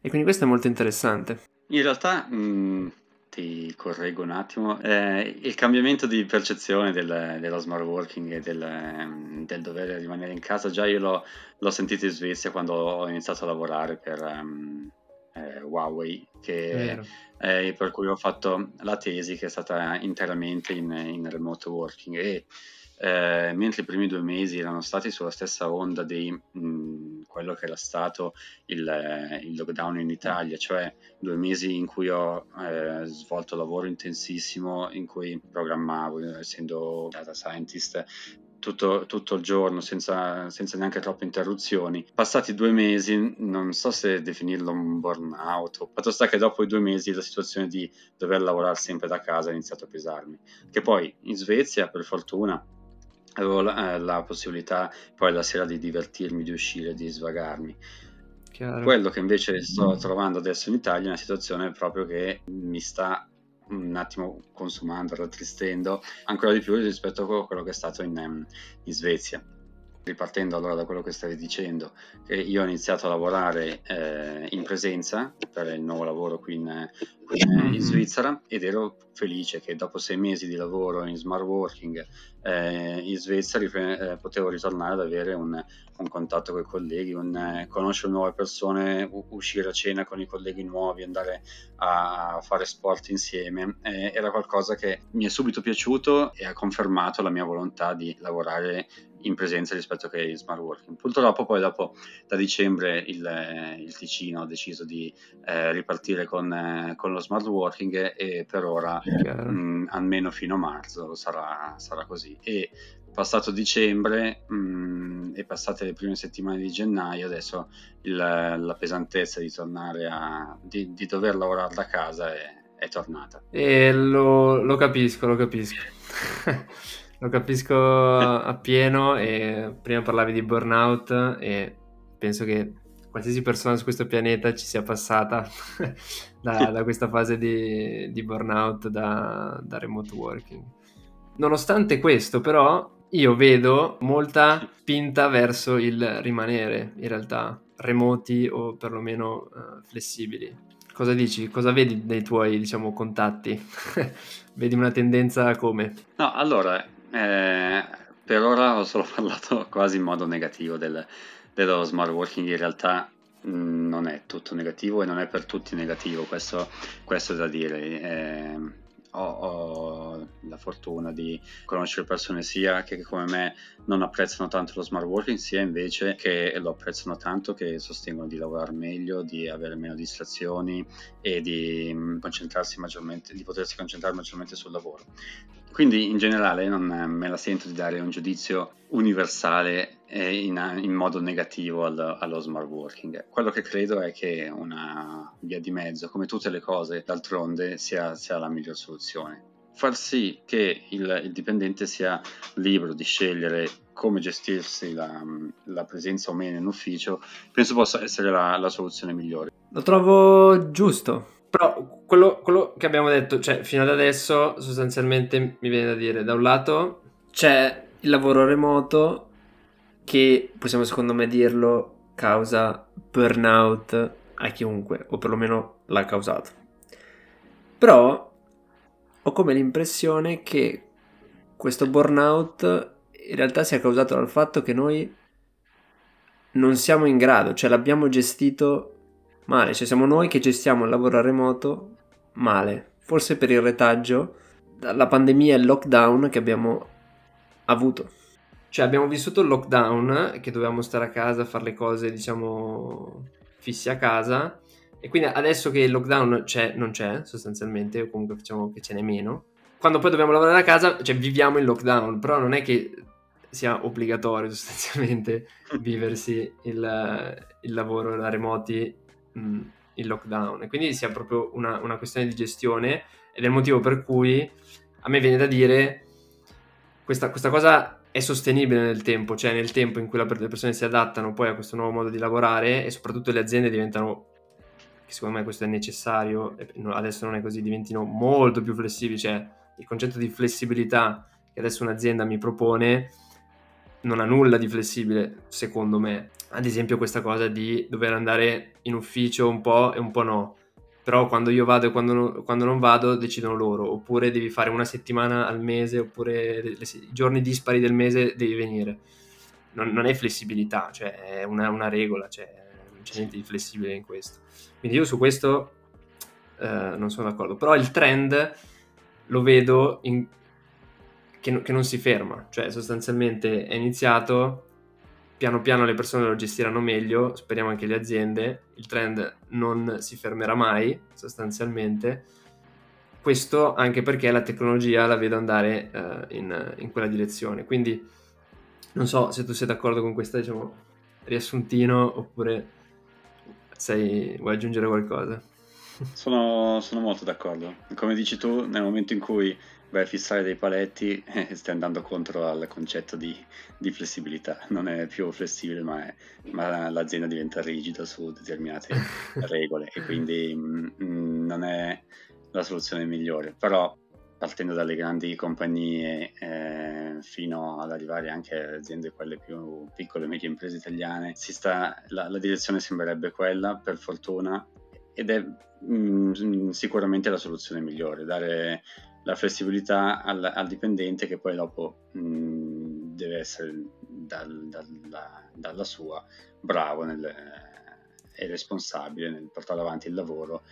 E 0.02 0.10
quindi 0.10 0.24
questo 0.24 0.46
è 0.46 0.48
molto 0.48 0.68
interessante. 0.68 1.40
In 1.68 1.82
realtà, 1.82 2.26
mh, 2.28 2.92
ti 3.30 3.76
correggo 3.76 4.24
un 4.24 4.32
attimo, 4.32 4.80
eh, 4.82 5.36
il 5.42 5.54
cambiamento 5.56 6.08
di 6.08 6.24
percezione 6.26 6.92
del- 6.92 7.38
dello 7.42 7.60
smart 7.60 7.84
working 7.84 8.32
e 8.32 8.40
del, 8.40 8.62
ehm, 8.62 9.46
del 9.46 9.62
dover 9.62 10.00
rimanere 10.00 10.32
in 10.32 10.40
casa, 10.40 10.70
già 10.70 10.86
io 10.88 11.00
l'ho, 11.00 11.24
l'ho 11.58 11.70
sentito 11.70 12.06
in 12.06 12.12
Svezia 12.12 12.52
quando 12.52 12.74
ho 12.74 13.08
iniziato 13.10 13.44
a 13.44 13.48
lavorare 13.48 13.98
per 13.98 14.24
ehm, 14.24 14.90
eh, 15.38 15.62
Huawei, 15.62 16.28
che, 16.42 17.00
eh, 17.40 17.74
per 17.78 17.92
cui 17.92 18.08
ho 18.08 18.16
fatto 18.16 18.72
la 18.82 18.98
tesi 18.98 19.36
che 19.36 19.48
è 19.48 19.50
stata 19.50 19.98
interamente 20.00 20.74
in, 20.74 20.92
in 20.92 21.30
remote 21.30 21.70
working. 21.70 22.18
E 22.18 22.46
eh, 23.00 23.54
mentre 23.54 23.84
i 23.84 23.86
primi 23.86 24.08
due 24.08 24.22
mesi 24.22 24.58
erano 24.58 24.82
stati 24.82 25.12
sulla 25.12 25.30
stessa 25.30 25.72
onda 25.72 26.02
di 26.02 26.32
mh, 26.32 27.24
quello 27.28 27.54
che 27.54 27.66
era 27.66 27.76
stato 27.76 28.34
il, 28.66 29.40
il 29.44 29.56
lockdown 29.56 30.00
in 30.00 30.10
Italia, 30.10 30.58
cioè 30.58 30.92
due 31.20 31.36
mesi 31.36 31.76
in 31.76 31.86
cui 31.86 32.10
ho 32.10 32.48
eh, 32.60 33.06
svolto 33.06 33.56
lavoro 33.56 33.86
intensissimo, 33.86 34.90
in 34.92 35.06
cui 35.06 35.40
programmavo, 35.40 36.40
essendo 36.40 37.08
data 37.12 37.36
scientist, 37.36 38.04
tutto, 38.60 39.06
tutto 39.06 39.36
il 39.36 39.42
giorno 39.42 39.82
senza, 39.82 40.50
senza 40.50 40.78
neanche 40.78 41.00
troppe 41.00 41.26
interruzioni. 41.26 42.06
Passati 42.14 42.54
due 42.54 42.72
mesi, 42.72 43.36
non 43.38 43.74
so 43.74 43.92
se 43.92 44.22
definirlo 44.22 44.72
un 44.72 45.00
burnout, 45.00 45.90
fatto 45.94 46.12
sta 46.12 46.28
che 46.28 46.38
dopo 46.38 46.64
i 46.64 46.68
due 46.68 46.80
mesi 46.80 47.14
la 47.14 47.22
situazione 47.22 47.68
di 47.68 47.90
dover 48.18 48.42
lavorare 48.42 48.76
sempre 48.76 49.08
da 49.08 49.22
casa 49.22 49.50
ha 49.50 49.54
iniziato 49.54 49.86
a 49.86 49.88
pesarmi. 49.88 50.38
Che 50.72 50.82
poi 50.82 51.14
in 51.22 51.36
Svezia, 51.36 51.88
per 51.88 52.04
fortuna, 52.04 52.64
avevo 53.34 53.62
la, 53.62 53.94
eh, 53.94 54.00
la 54.00 54.24
possibilità 54.24 54.92
poi 55.16 55.32
la 55.32 55.44
sera 55.44 55.66
di 55.66 55.78
divertirmi, 55.78 56.44
di 56.44 56.52
uscire, 56.52 56.94
di 56.94 57.08
svagarmi. 57.08 57.76
Chiaro. 58.52 58.84
Quello 58.84 59.10
che 59.10 59.20
invece 59.20 59.62
sto 59.62 59.96
trovando 59.98 60.40
adesso 60.40 60.70
in 60.70 60.76
Italia 60.76 61.06
è 61.06 61.08
una 61.10 61.18
situazione 61.18 61.72
proprio 61.72 62.06
che 62.06 62.42
mi 62.46 62.80
sta 62.80 63.28
un 63.70 63.96
attimo 63.96 64.42
consumando, 64.54 65.16
rattristendo 65.16 66.02
ancora 66.26 66.54
di 66.54 66.60
più 66.60 66.76
rispetto 66.76 67.24
a 67.24 67.46
quello 67.48 67.64
che 67.64 67.72
è 67.72 67.74
stato 67.74 68.04
in, 68.04 68.18
ehm, 68.18 68.46
in 68.84 68.94
Svezia. 68.94 69.44
Ripartendo 70.08 70.56
allora 70.56 70.74
da 70.74 70.86
quello 70.86 71.02
che 71.02 71.12
stavi 71.12 71.36
dicendo, 71.36 71.92
io 72.30 72.62
ho 72.62 72.66
iniziato 72.66 73.08
a 73.08 73.10
lavorare 73.10 73.82
eh, 73.84 74.48
in 74.52 74.64
presenza 74.64 75.36
per 75.52 75.68
il 75.68 75.82
nuovo 75.82 76.06
lavoro 76.06 76.40
qui 76.40 76.56
in, 76.56 76.90
qui 77.26 77.38
in- 77.42 77.56
Mhm. 77.58 77.78
Svizzera 77.80 78.42
ed 78.48 78.64
ero 78.64 78.96
felice 79.14 79.60
che 79.60 79.76
dopo 79.76 79.98
sei 79.98 80.16
mesi 80.16 80.48
di 80.48 80.56
lavoro 80.56 81.06
in 81.06 81.18
smart 81.18 81.44
working 81.44 82.06
eh, 82.44 83.00
in 83.00 83.18
Svezia 83.18 83.60
ripre- 83.60 83.98
eh, 84.12 84.18
potevo 84.18 84.48
ritornare 84.48 84.94
ad 84.94 85.02
avere 85.02 85.34
un, 85.34 85.52
un 85.98 86.08
contatto 86.08 86.54
con 86.54 86.62
i 86.62 86.64
colleghi, 86.64 87.14
un, 87.14 87.36
eh, 87.36 87.68
conoscere 87.68 88.12
nuove 88.14 88.32
persone, 88.34 89.10
uscire 89.30 89.68
a 89.68 89.74
cena 89.74 90.06
con 90.06 90.22
i 90.22 90.26
colleghi 90.26 90.64
nuovi, 90.64 91.04
andare 91.04 91.42
a 91.78 92.40
fare 92.42 92.64
sport 92.66 93.10
insieme. 93.10 93.78
Era 93.82 94.32
qualcosa 94.32 94.76
che 94.76 95.02
mi 95.12 95.26
è 95.26 95.30
subito 95.30 95.60
piaciuto 95.62 96.32
e 96.34 96.46
ha 96.46 96.54
confermato 96.54 97.22
la 97.22 97.30
mia 97.30 97.44
volontà 97.44 97.94
di 97.94 98.16
lavorare 98.20 98.88
in 99.22 99.36
presenza 99.36 99.74
rispetto 99.76 100.08
che 100.08 100.22
in 100.24 100.38
smart 100.38 100.60
working. 100.62 100.98
Purtroppo 100.98 101.46
poi 101.46 101.60
dopo 101.60 101.96
da 102.28 102.36
dicembre 102.36 103.00
il, 103.00 103.26
eh, 103.26 103.82
il 103.82 103.96
Ticino 103.96 104.42
ha 104.42 104.46
deciso 104.46 104.86
di 104.86 105.14
eh, 105.46 105.72
ripartire 105.72 106.26
con, 106.26 106.52
eh, 106.54 106.94
con 106.96 107.12
lo 107.12 107.20
smart 107.20 107.46
working 107.48 108.14
e 108.16 108.46
per 108.50 108.64
ora 108.66 109.02
Chiaro. 109.02 109.50
mm, 109.52 109.88
almeno 109.90 110.32
fino 110.32 110.56
a 110.56 110.58
marzo 110.58 111.16
sarà, 111.16 111.74
sarà 111.78 112.06
così. 112.06 112.38
E 112.42 112.70
passato 113.14 113.50
dicembre 113.52 114.46
mm, 114.52 115.32
e 115.36 115.44
passate 115.44 115.86
le 115.86 115.94
prime 115.94 116.16
settimane 116.16 116.58
di 116.60 116.70
gennaio, 116.70 117.26
adesso 117.26 117.70
il- 118.02 118.16
la 118.16 118.76
pesantezza 118.78 119.40
di 119.40 119.52
tornare 119.52 120.06
a 120.06 120.58
di, 120.62 120.94
di 120.94 121.06
dover 121.08 121.36
lavorare 121.36 121.74
da 121.74 121.86
casa 121.88 122.34
è, 122.34 122.54
è 122.78 122.88
tornata. 122.90 123.42
E 123.50 123.92
lo, 123.92 124.62
lo 124.62 124.76
capisco, 124.76 125.26
lo 125.26 125.36
capisco. 125.36 125.82
lo 127.20 127.30
capisco 127.30 128.18
appieno 128.18 129.18
e 129.18 129.76
prima 129.82 130.02
parlavi 130.02 130.34
di 130.34 130.44
burnout 130.44 131.38
e 131.40 131.76
penso 132.18 132.46
che 132.46 132.74
qualsiasi 133.10 133.42
persona 133.42 133.76
su 133.76 133.84
questo 133.84 134.06
pianeta 134.06 134.54
ci 134.54 134.66
sia 134.66 134.84
passata 134.84 135.48
da, 136.42 136.72
da 136.72 136.84
questa 136.84 137.10
fase 137.10 137.38
di, 137.38 138.12
di 138.12 138.24
burnout 138.24 138.88
da, 138.90 139.60
da 139.64 139.80
remote 139.80 140.14
working. 140.14 140.64
Nonostante 141.38 142.00
questo, 142.00 142.42
però, 142.42 142.96
io 143.12 143.36
vedo 143.36 143.98
molta 144.02 144.70
spinta 144.78 145.28
verso 145.28 145.78
il 145.78 146.22
rimanere, 146.22 146.94
in 146.98 147.08
realtà, 147.08 147.60
remoti 147.78 148.48
o 148.52 148.76
perlomeno 148.76 149.46
eh, 149.46 149.82
flessibili. 149.84 150.66
Cosa 150.94 151.14
dici? 151.14 151.48
Cosa 151.50 151.72
vedi 151.72 152.02
nei 152.04 152.24
tuoi, 152.24 152.58
diciamo, 152.58 152.92
contatti? 152.92 153.60
vedi 154.56 154.76
una 154.76 154.92
tendenza 154.92 155.56
come? 155.56 155.94
No, 156.18 156.34
allora, 156.34 156.84
eh, 157.12 157.86
per 158.24 158.42
ora 158.42 158.78
ho 158.78 158.84
solo 158.84 159.08
parlato 159.14 159.68
quasi 159.70 159.98
in 159.98 160.04
modo 160.04 160.26
negativo 160.26 160.78
del- 160.78 161.06
dello 161.54 161.84
smart 161.84 162.12
working, 162.12 162.48
in 162.48 162.58
realtà 162.58 163.10
mh, 163.42 163.88
non 163.88 164.08
è 164.08 164.24
tutto 164.26 164.56
negativo 164.56 165.02
e 165.02 165.06
non 165.06 165.20
è 165.20 165.28
per 165.28 165.46
tutti 165.46 165.76
negativo, 165.76 166.24
questo, 166.24 166.70
questo 167.04 167.34
è 167.34 167.36
da 167.36 167.48
dire. 167.48 168.02
Eh, 168.02 168.86
ho, 169.12 169.24
ho 169.24 170.28
la 170.42 170.58
fortuna 170.58 171.12
di 171.12 171.40
conoscere 171.66 172.06
persone 172.06 172.44
sia 172.44 172.84
che 172.84 173.02
come 173.02 173.26
me 173.26 173.56
non 173.86 174.02
apprezzano 174.02 174.50
tanto 174.50 174.74
lo 174.76 174.84
smart 174.84 175.06
working, 175.06 175.38
sia 175.38 175.62
invece 175.62 176.16
che 176.16 176.54
lo 176.60 176.72
apprezzano 176.72 177.18
tanto, 177.18 177.54
che 177.54 177.80
sostengono 177.80 178.28
di 178.28 178.38
lavorare 178.38 178.72
meglio, 178.74 179.22
di 179.24 179.48
avere 179.48 179.76
meno 179.76 179.96
distrazioni 179.96 180.86
e 181.22 181.42
di 181.42 181.94
mh, 181.94 182.20
concentrarsi 182.20 182.80
maggiormente, 182.80 183.34
di 183.34 183.44
potersi 183.44 183.76
concentrare 183.76 184.14
maggiormente 184.16 184.56
sul 184.56 184.72
lavoro. 184.72 185.04
Quindi 185.72 186.10
in 186.10 186.18
generale 186.18 186.68
non 186.68 186.82
me 186.82 187.30
la 187.30 187.38
sento 187.38 187.68
di 187.68 187.74
dare 187.74 188.00
un 188.00 188.10
giudizio 188.10 188.72
universale 188.90 190.00
e 190.08 190.44
in, 190.44 190.80
in 190.82 190.94
modo 190.94 191.20
negativo 191.20 191.86
al- 191.86 192.18
allo 192.20 192.40
smart 192.40 192.68
working. 192.68 193.26
Quello 193.30 193.52
che 193.52 193.62
credo 193.62 194.00
è 194.00 194.12
che 194.12 194.52
una 194.52 195.32
via 195.42 195.60
di 195.60 195.70
mezzo, 195.72 196.10
come 196.10 196.26
tutte 196.26 196.50
le 196.50 196.62
cose, 196.62 197.04
d'altronde 197.06 197.78
sia, 197.78 198.16
sia 198.16 198.38
la 198.38 198.50
miglior 198.50 198.76
soluzione. 198.76 199.44
Far 199.74 199.96
sì 199.96 200.40
che 200.46 200.86
il, 200.90 201.22
il 201.26 201.32
dipendente 201.32 201.86
sia 201.86 202.20
libero 202.56 202.96
di 202.96 203.04
scegliere 203.04 203.70
come 203.94 204.20
gestirsi 204.20 204.94
la, 204.94 205.24
la 205.66 205.84
presenza 205.86 206.32
o 206.32 206.34
meno 206.34 206.58
in 206.58 206.66
ufficio, 206.66 207.22
penso 207.52 207.76
possa 207.76 208.02
essere 208.02 208.32
la, 208.32 208.58
la 208.58 208.70
soluzione 208.70 209.14
migliore. 209.14 209.52
Lo 209.70 209.82
trovo 209.84 210.72
giusto. 210.72 211.36
Però 211.58 212.04
quello, 212.06 212.38
quello 212.42 212.76
che 212.78 212.86
abbiamo 212.86 213.10
detto, 213.10 213.40
cioè 213.40 213.64
fino 213.64 213.82
ad 213.82 213.90
adesso 213.90 214.62
sostanzialmente 214.62 215.58
mi 215.58 215.70
viene 215.70 215.88
da 215.88 215.96
dire, 215.96 216.24
da 216.24 216.36
un 216.36 216.44
lato 216.44 217.02
c'è 217.32 217.88
il 218.02 218.12
lavoro 218.12 218.46
remoto 218.46 219.30
che 220.04 220.54
possiamo 220.56 220.84
secondo 220.84 221.16
me 221.16 221.26
dirlo 221.26 222.12
causa 222.14 222.86
burnout 222.94 224.12
a 224.36 224.50
chiunque, 224.50 225.08
o 225.10 225.18
perlomeno 225.18 225.78
l'ha 225.88 226.06
causato. 226.06 226.52
Però 227.80 228.32
ho 229.24 229.32
come 229.32 229.54
l'impressione 229.56 230.44
che 230.44 230.84
questo 231.56 231.88
burnout 231.88 232.92
in 233.30 233.36
realtà 233.36 233.64
sia 233.64 233.80
causato 233.80 234.14
dal 234.14 234.30
fatto 234.30 234.62
che 234.62 234.74
noi 234.74 235.12
non 236.52 236.76
siamo 236.76 237.06
in 237.06 237.18
grado, 237.18 237.56
cioè 237.56 237.68
l'abbiamo 237.68 238.10
gestito 238.10 238.97
male, 239.48 239.74
cioè 239.74 239.88
siamo 239.88 240.06
noi 240.06 240.28
che 240.28 240.40
gestiamo 240.40 240.84
il 240.86 240.90
lavoro 240.90 241.18
a 241.18 241.22
remoto 241.22 241.96
male, 242.34 242.92
forse 243.00 243.38
per 243.38 243.52
il 243.52 243.62
retaggio 243.62 244.36
dalla 244.78 245.08
pandemia 245.08 245.56
e 245.56 245.58
il 245.58 245.66
lockdown 245.66 246.30
che 246.30 246.38
abbiamo 246.38 246.88
avuto. 247.66 248.12
Cioè 248.70 248.86
abbiamo 248.86 249.08
vissuto 249.08 249.42
il 249.42 249.48
lockdown, 249.48 250.40
che 250.42 250.52
dovevamo 250.52 250.82
stare 250.82 251.06
a 251.06 251.10
casa, 251.10 251.46
fare 251.46 251.64
le 251.64 251.74
cose, 251.74 252.12
diciamo, 252.12 253.24
fissi 253.58 253.90
a 253.90 253.98
casa, 253.98 254.60
e 255.00 255.10
quindi 255.10 255.30
adesso 255.30 255.72
che 255.72 255.80
il 255.80 255.92
lockdown 255.92 256.44
c'è, 256.44 256.74
non 256.76 256.92
c'è 256.92 257.22
sostanzialmente, 257.24 258.02
o 258.02 258.10
comunque 258.10 258.36
facciamo 258.36 258.72
che 258.72 258.82
ce 258.82 258.94
n'è 258.94 259.02
meno, 259.02 259.46
quando 259.80 260.00
poi 260.00 260.10
dobbiamo 260.10 260.32
lavorare 260.32 260.60
a 260.60 260.64
casa, 260.64 261.02
cioè 261.02 261.16
viviamo 261.16 261.58
il 261.58 261.66
lockdown, 261.66 262.20
però 262.20 262.40
non 262.40 262.54
è 262.54 262.62
che 262.62 262.94
sia 263.50 263.86
obbligatorio 263.86 264.50
sostanzialmente 264.52 265.48
viversi 265.80 266.52
il, 266.64 267.46
il 267.62 267.74
lavoro 267.74 268.18
da 268.18 268.30
remoti 268.30 269.06
mh, 269.38 269.60
in 269.96 270.08
lockdown. 270.08 270.64
E 270.64 270.68
quindi 270.68 270.94
sia 270.94 271.10
proprio 271.10 271.52
una, 271.54 271.80
una 271.80 271.98
questione 271.98 272.28
di 272.28 272.36
gestione 272.36 273.04
ed 273.34 273.44
è 273.44 273.48
il 273.48 273.52
motivo 273.52 273.80
per 273.80 274.04
cui 274.04 274.50
a 275.02 275.10
me 275.10 275.20
viene 275.20 275.38
da 275.38 275.46
dire 275.46 276.04
questa, 277.04 277.30
questa 277.30 277.50
cosa 277.50 278.02
è 278.12 278.20
sostenibile 278.20 278.82
nel 278.82 279.04
tempo, 279.04 279.36
cioè 279.36 279.54
nel 279.54 279.72
tempo 279.72 280.00
in 280.00 280.08
cui 280.08 280.18
le 280.18 280.48
persone 280.48 280.74
si 280.74 280.84
adattano 280.84 281.34
poi 281.34 281.50
a 281.50 281.54
questo 281.54 281.76
nuovo 281.76 281.92
modo 281.92 282.10
di 282.10 282.18
lavorare 282.18 282.84
e 282.84 282.92
soprattutto 282.92 283.32
le 283.32 283.40
aziende 283.40 283.70
diventano, 283.70 284.26
che 285.06 285.14
secondo 285.14 285.38
me 285.38 285.44
questo 285.44 285.66
è 285.66 285.68
necessario, 285.68 286.58
adesso 286.90 287.26
non 287.26 287.36
è 287.36 287.42
così, 287.42 287.62
diventino 287.62 288.04
molto 288.04 288.62
più 288.62 288.74
flessibili, 288.74 289.20
cioè 289.20 289.48
il 289.78 289.86
concetto 289.86 290.18
di 290.18 290.30
flessibilità 290.30 291.30
che 291.54 291.60
adesso 291.60 291.84
un'azienda 291.84 292.26
mi 292.26 292.40
propone 292.40 293.12
non 294.02 294.20
ha 294.20 294.26
nulla 294.26 294.58
di 294.58 294.68
flessibile, 294.68 295.44
secondo 295.48 296.00
me. 296.00 296.32
Ad 296.58 296.66
esempio 296.66 296.98
questa 296.98 297.22
cosa 297.22 297.48
di 297.48 297.86
dover 297.88 298.14
andare 298.14 298.72
in 298.84 298.96
ufficio 298.96 299.48
un 299.48 299.62
po' 299.62 299.94
e 299.94 300.00
un 300.00 300.10
po' 300.10 300.24
no. 300.24 300.56
Però 301.04 301.28
quando 301.28 301.52
io 301.52 301.66
vado 301.66 301.86
e 301.86 301.92
quando 301.92 302.42
quando 302.44 302.66
non 302.66 302.80
vado 302.80 303.16
decidono 303.16 303.54
loro. 303.54 303.92
Oppure 303.92 304.32
devi 304.32 304.50
fare 304.50 304.72
una 304.72 304.84
settimana 304.84 305.46
al 305.46 305.62
mese, 305.62 306.00
oppure 306.00 306.58
i 306.60 307.10
giorni 307.12 307.42
dispari 307.42 307.80
del 307.80 307.94
mese 307.94 308.34
devi 308.36 308.56
venire. 308.56 308.98
Non, 309.74 309.90
non 309.90 310.08
è 310.08 310.16
flessibilità, 310.16 310.90
cioè 310.92 311.42
è 311.42 311.44
una, 311.44 311.70
una 311.70 311.90
regola, 311.90 312.28
cioè 312.28 312.52
non 312.92 313.04
c'è 313.04 313.18
niente 313.18 313.38
di 313.38 313.44
flessibile 313.44 313.94
in 313.94 314.04
questo. 314.04 314.40
Quindi 314.80 314.98
io 314.98 315.06
su 315.06 315.20
questo 315.20 315.74
eh, 316.58 316.96
non 316.98 317.12
sono 317.12 317.30
d'accordo. 317.30 317.56
Però 317.56 317.76
il 317.76 317.92
trend 317.92 318.56
lo 319.28 319.42
vedo 319.44 320.00
in, 320.02 320.26
che, 321.40 321.62
che 321.62 321.72
non 321.72 321.84
si 321.84 322.00
ferma, 322.00 322.48
cioè 322.50 322.72
sostanzialmente 322.72 323.68
è 323.68 323.76
iniziato, 323.76 324.67
piano 325.38 325.62
piano 325.62 325.86
le 325.86 325.94
persone 325.94 326.26
lo 326.26 326.36
gestiranno 326.36 326.80
meglio, 326.80 327.36
speriamo 327.36 327.70
anche 327.70 327.86
le 327.86 327.96
aziende, 327.96 328.64
il 328.76 328.88
trend 328.88 329.36
non 329.50 329.98
si 330.00 330.16
fermerà 330.16 330.56
mai 330.56 331.00
sostanzialmente, 331.14 332.26
questo 333.22 333.76
anche 333.76 334.02
perché 334.02 334.32
la 334.32 334.42
tecnologia 334.42 335.06
la 335.06 335.16
vedo 335.16 335.38
andare 335.38 335.92
uh, 335.94 336.34
in, 336.34 336.76
in, 336.78 336.92
quella 336.92 337.08
direzione, 337.08 337.66
quindi 337.66 338.04
non 338.94 339.06
so 339.06 339.32
se 339.32 339.44
tu 339.44 339.54
sei 339.54 339.68
d'accordo 339.68 340.02
con 340.02 340.14
questo 340.14 340.38
diciamo, 340.38 340.74
riassuntino 341.26 342.18
oppure 342.18 342.70
sei, 343.76 344.38
vuoi 344.40 344.56
aggiungere 344.56 344.88
qualcosa. 344.88 345.40
Sono, 346.14 346.80
sono 346.80 347.02
molto 347.02 347.26
d'accordo, 347.26 347.76
come 347.96 348.16
dici 348.16 348.38
tu, 348.38 348.66
nel 348.66 348.82
momento 348.82 349.14
in 349.14 349.20
cui 349.20 349.56
vai 349.90 350.04
a 350.04 350.06
fissare 350.06 350.44
dei 350.44 350.56
paletti 350.56 351.24
e 351.26 351.56
stai 351.56 351.74
andando 351.74 352.02
contro 352.02 352.48
al 352.48 352.68
concetto 352.68 353.16
di, 353.16 353.36
di 353.78 353.92
flessibilità. 353.92 354.60
Non 354.70 354.88
è 354.88 355.08
più 355.08 355.32
flessibile, 355.32 355.82
ma, 355.82 356.06
è, 356.06 356.14
ma, 356.52 356.90
l'azienda 356.90 357.28
diventa 357.28 357.62
rigida 357.62 358.06
su 358.06 358.32
determinate 358.32 358.96
regole 359.48 359.90
e 359.94 360.04
quindi 360.04 360.54
mh, 360.54 360.96
mm, 361.04 361.46
non 361.46 361.64
è 361.64 362.02
la 362.52 362.64
soluzione 362.64 363.06
migliore. 363.06 363.56
Però 363.58 363.96
partendo 364.38 364.74
dalle 364.74 364.96
grandi 364.96 365.36
compagnie 365.36 366.32
eh, 366.40 367.18
fino 367.22 367.82
ad 367.82 367.92
arrivare 367.92 368.30
anche 368.30 368.56
alle 368.56 368.78
aziende 368.78 369.12
quelle 369.12 369.40
più 369.40 369.88
piccole 369.96 370.26
e 370.26 370.28
medie 370.28 370.48
imprese 370.48 370.78
italiane, 370.78 371.34
sta, 371.36 372.04
la, 372.10 372.30
la 372.30 372.38
direzione 372.38 372.80
sembrerebbe 372.80 373.32
quella, 373.32 373.82
per 373.84 373.98
fortuna, 373.98 374.66
ed 375.14 375.32
è 375.32 375.40
mh, 375.40 376.32
mm, 376.44 376.70
sicuramente 376.70 377.30
la 377.30 377.38
soluzione 377.38 377.82
migliore, 377.82 378.26
dare 378.26 378.84
la 379.28 379.36
flessibilità 379.36 380.24
al, 380.24 380.42
al 380.42 380.68
dipendente 380.68 381.28
che 381.28 381.38
poi 381.38 381.54
dopo 381.54 382.08
mh, 382.14 383.14
deve 383.14 383.40
essere 383.40 383.74
dal, 384.00 384.70
dalla, 384.70 385.44
dalla, 385.54 385.84
sua 385.84 386.26
bravo 386.62 387.04
nel, 387.04 387.26
e 388.34 388.48
responsabile 388.48 389.30
nel 389.30 389.50
portare 389.52 389.82
avanti 389.82 390.08
il 390.08 390.14
lavoro 390.14 390.64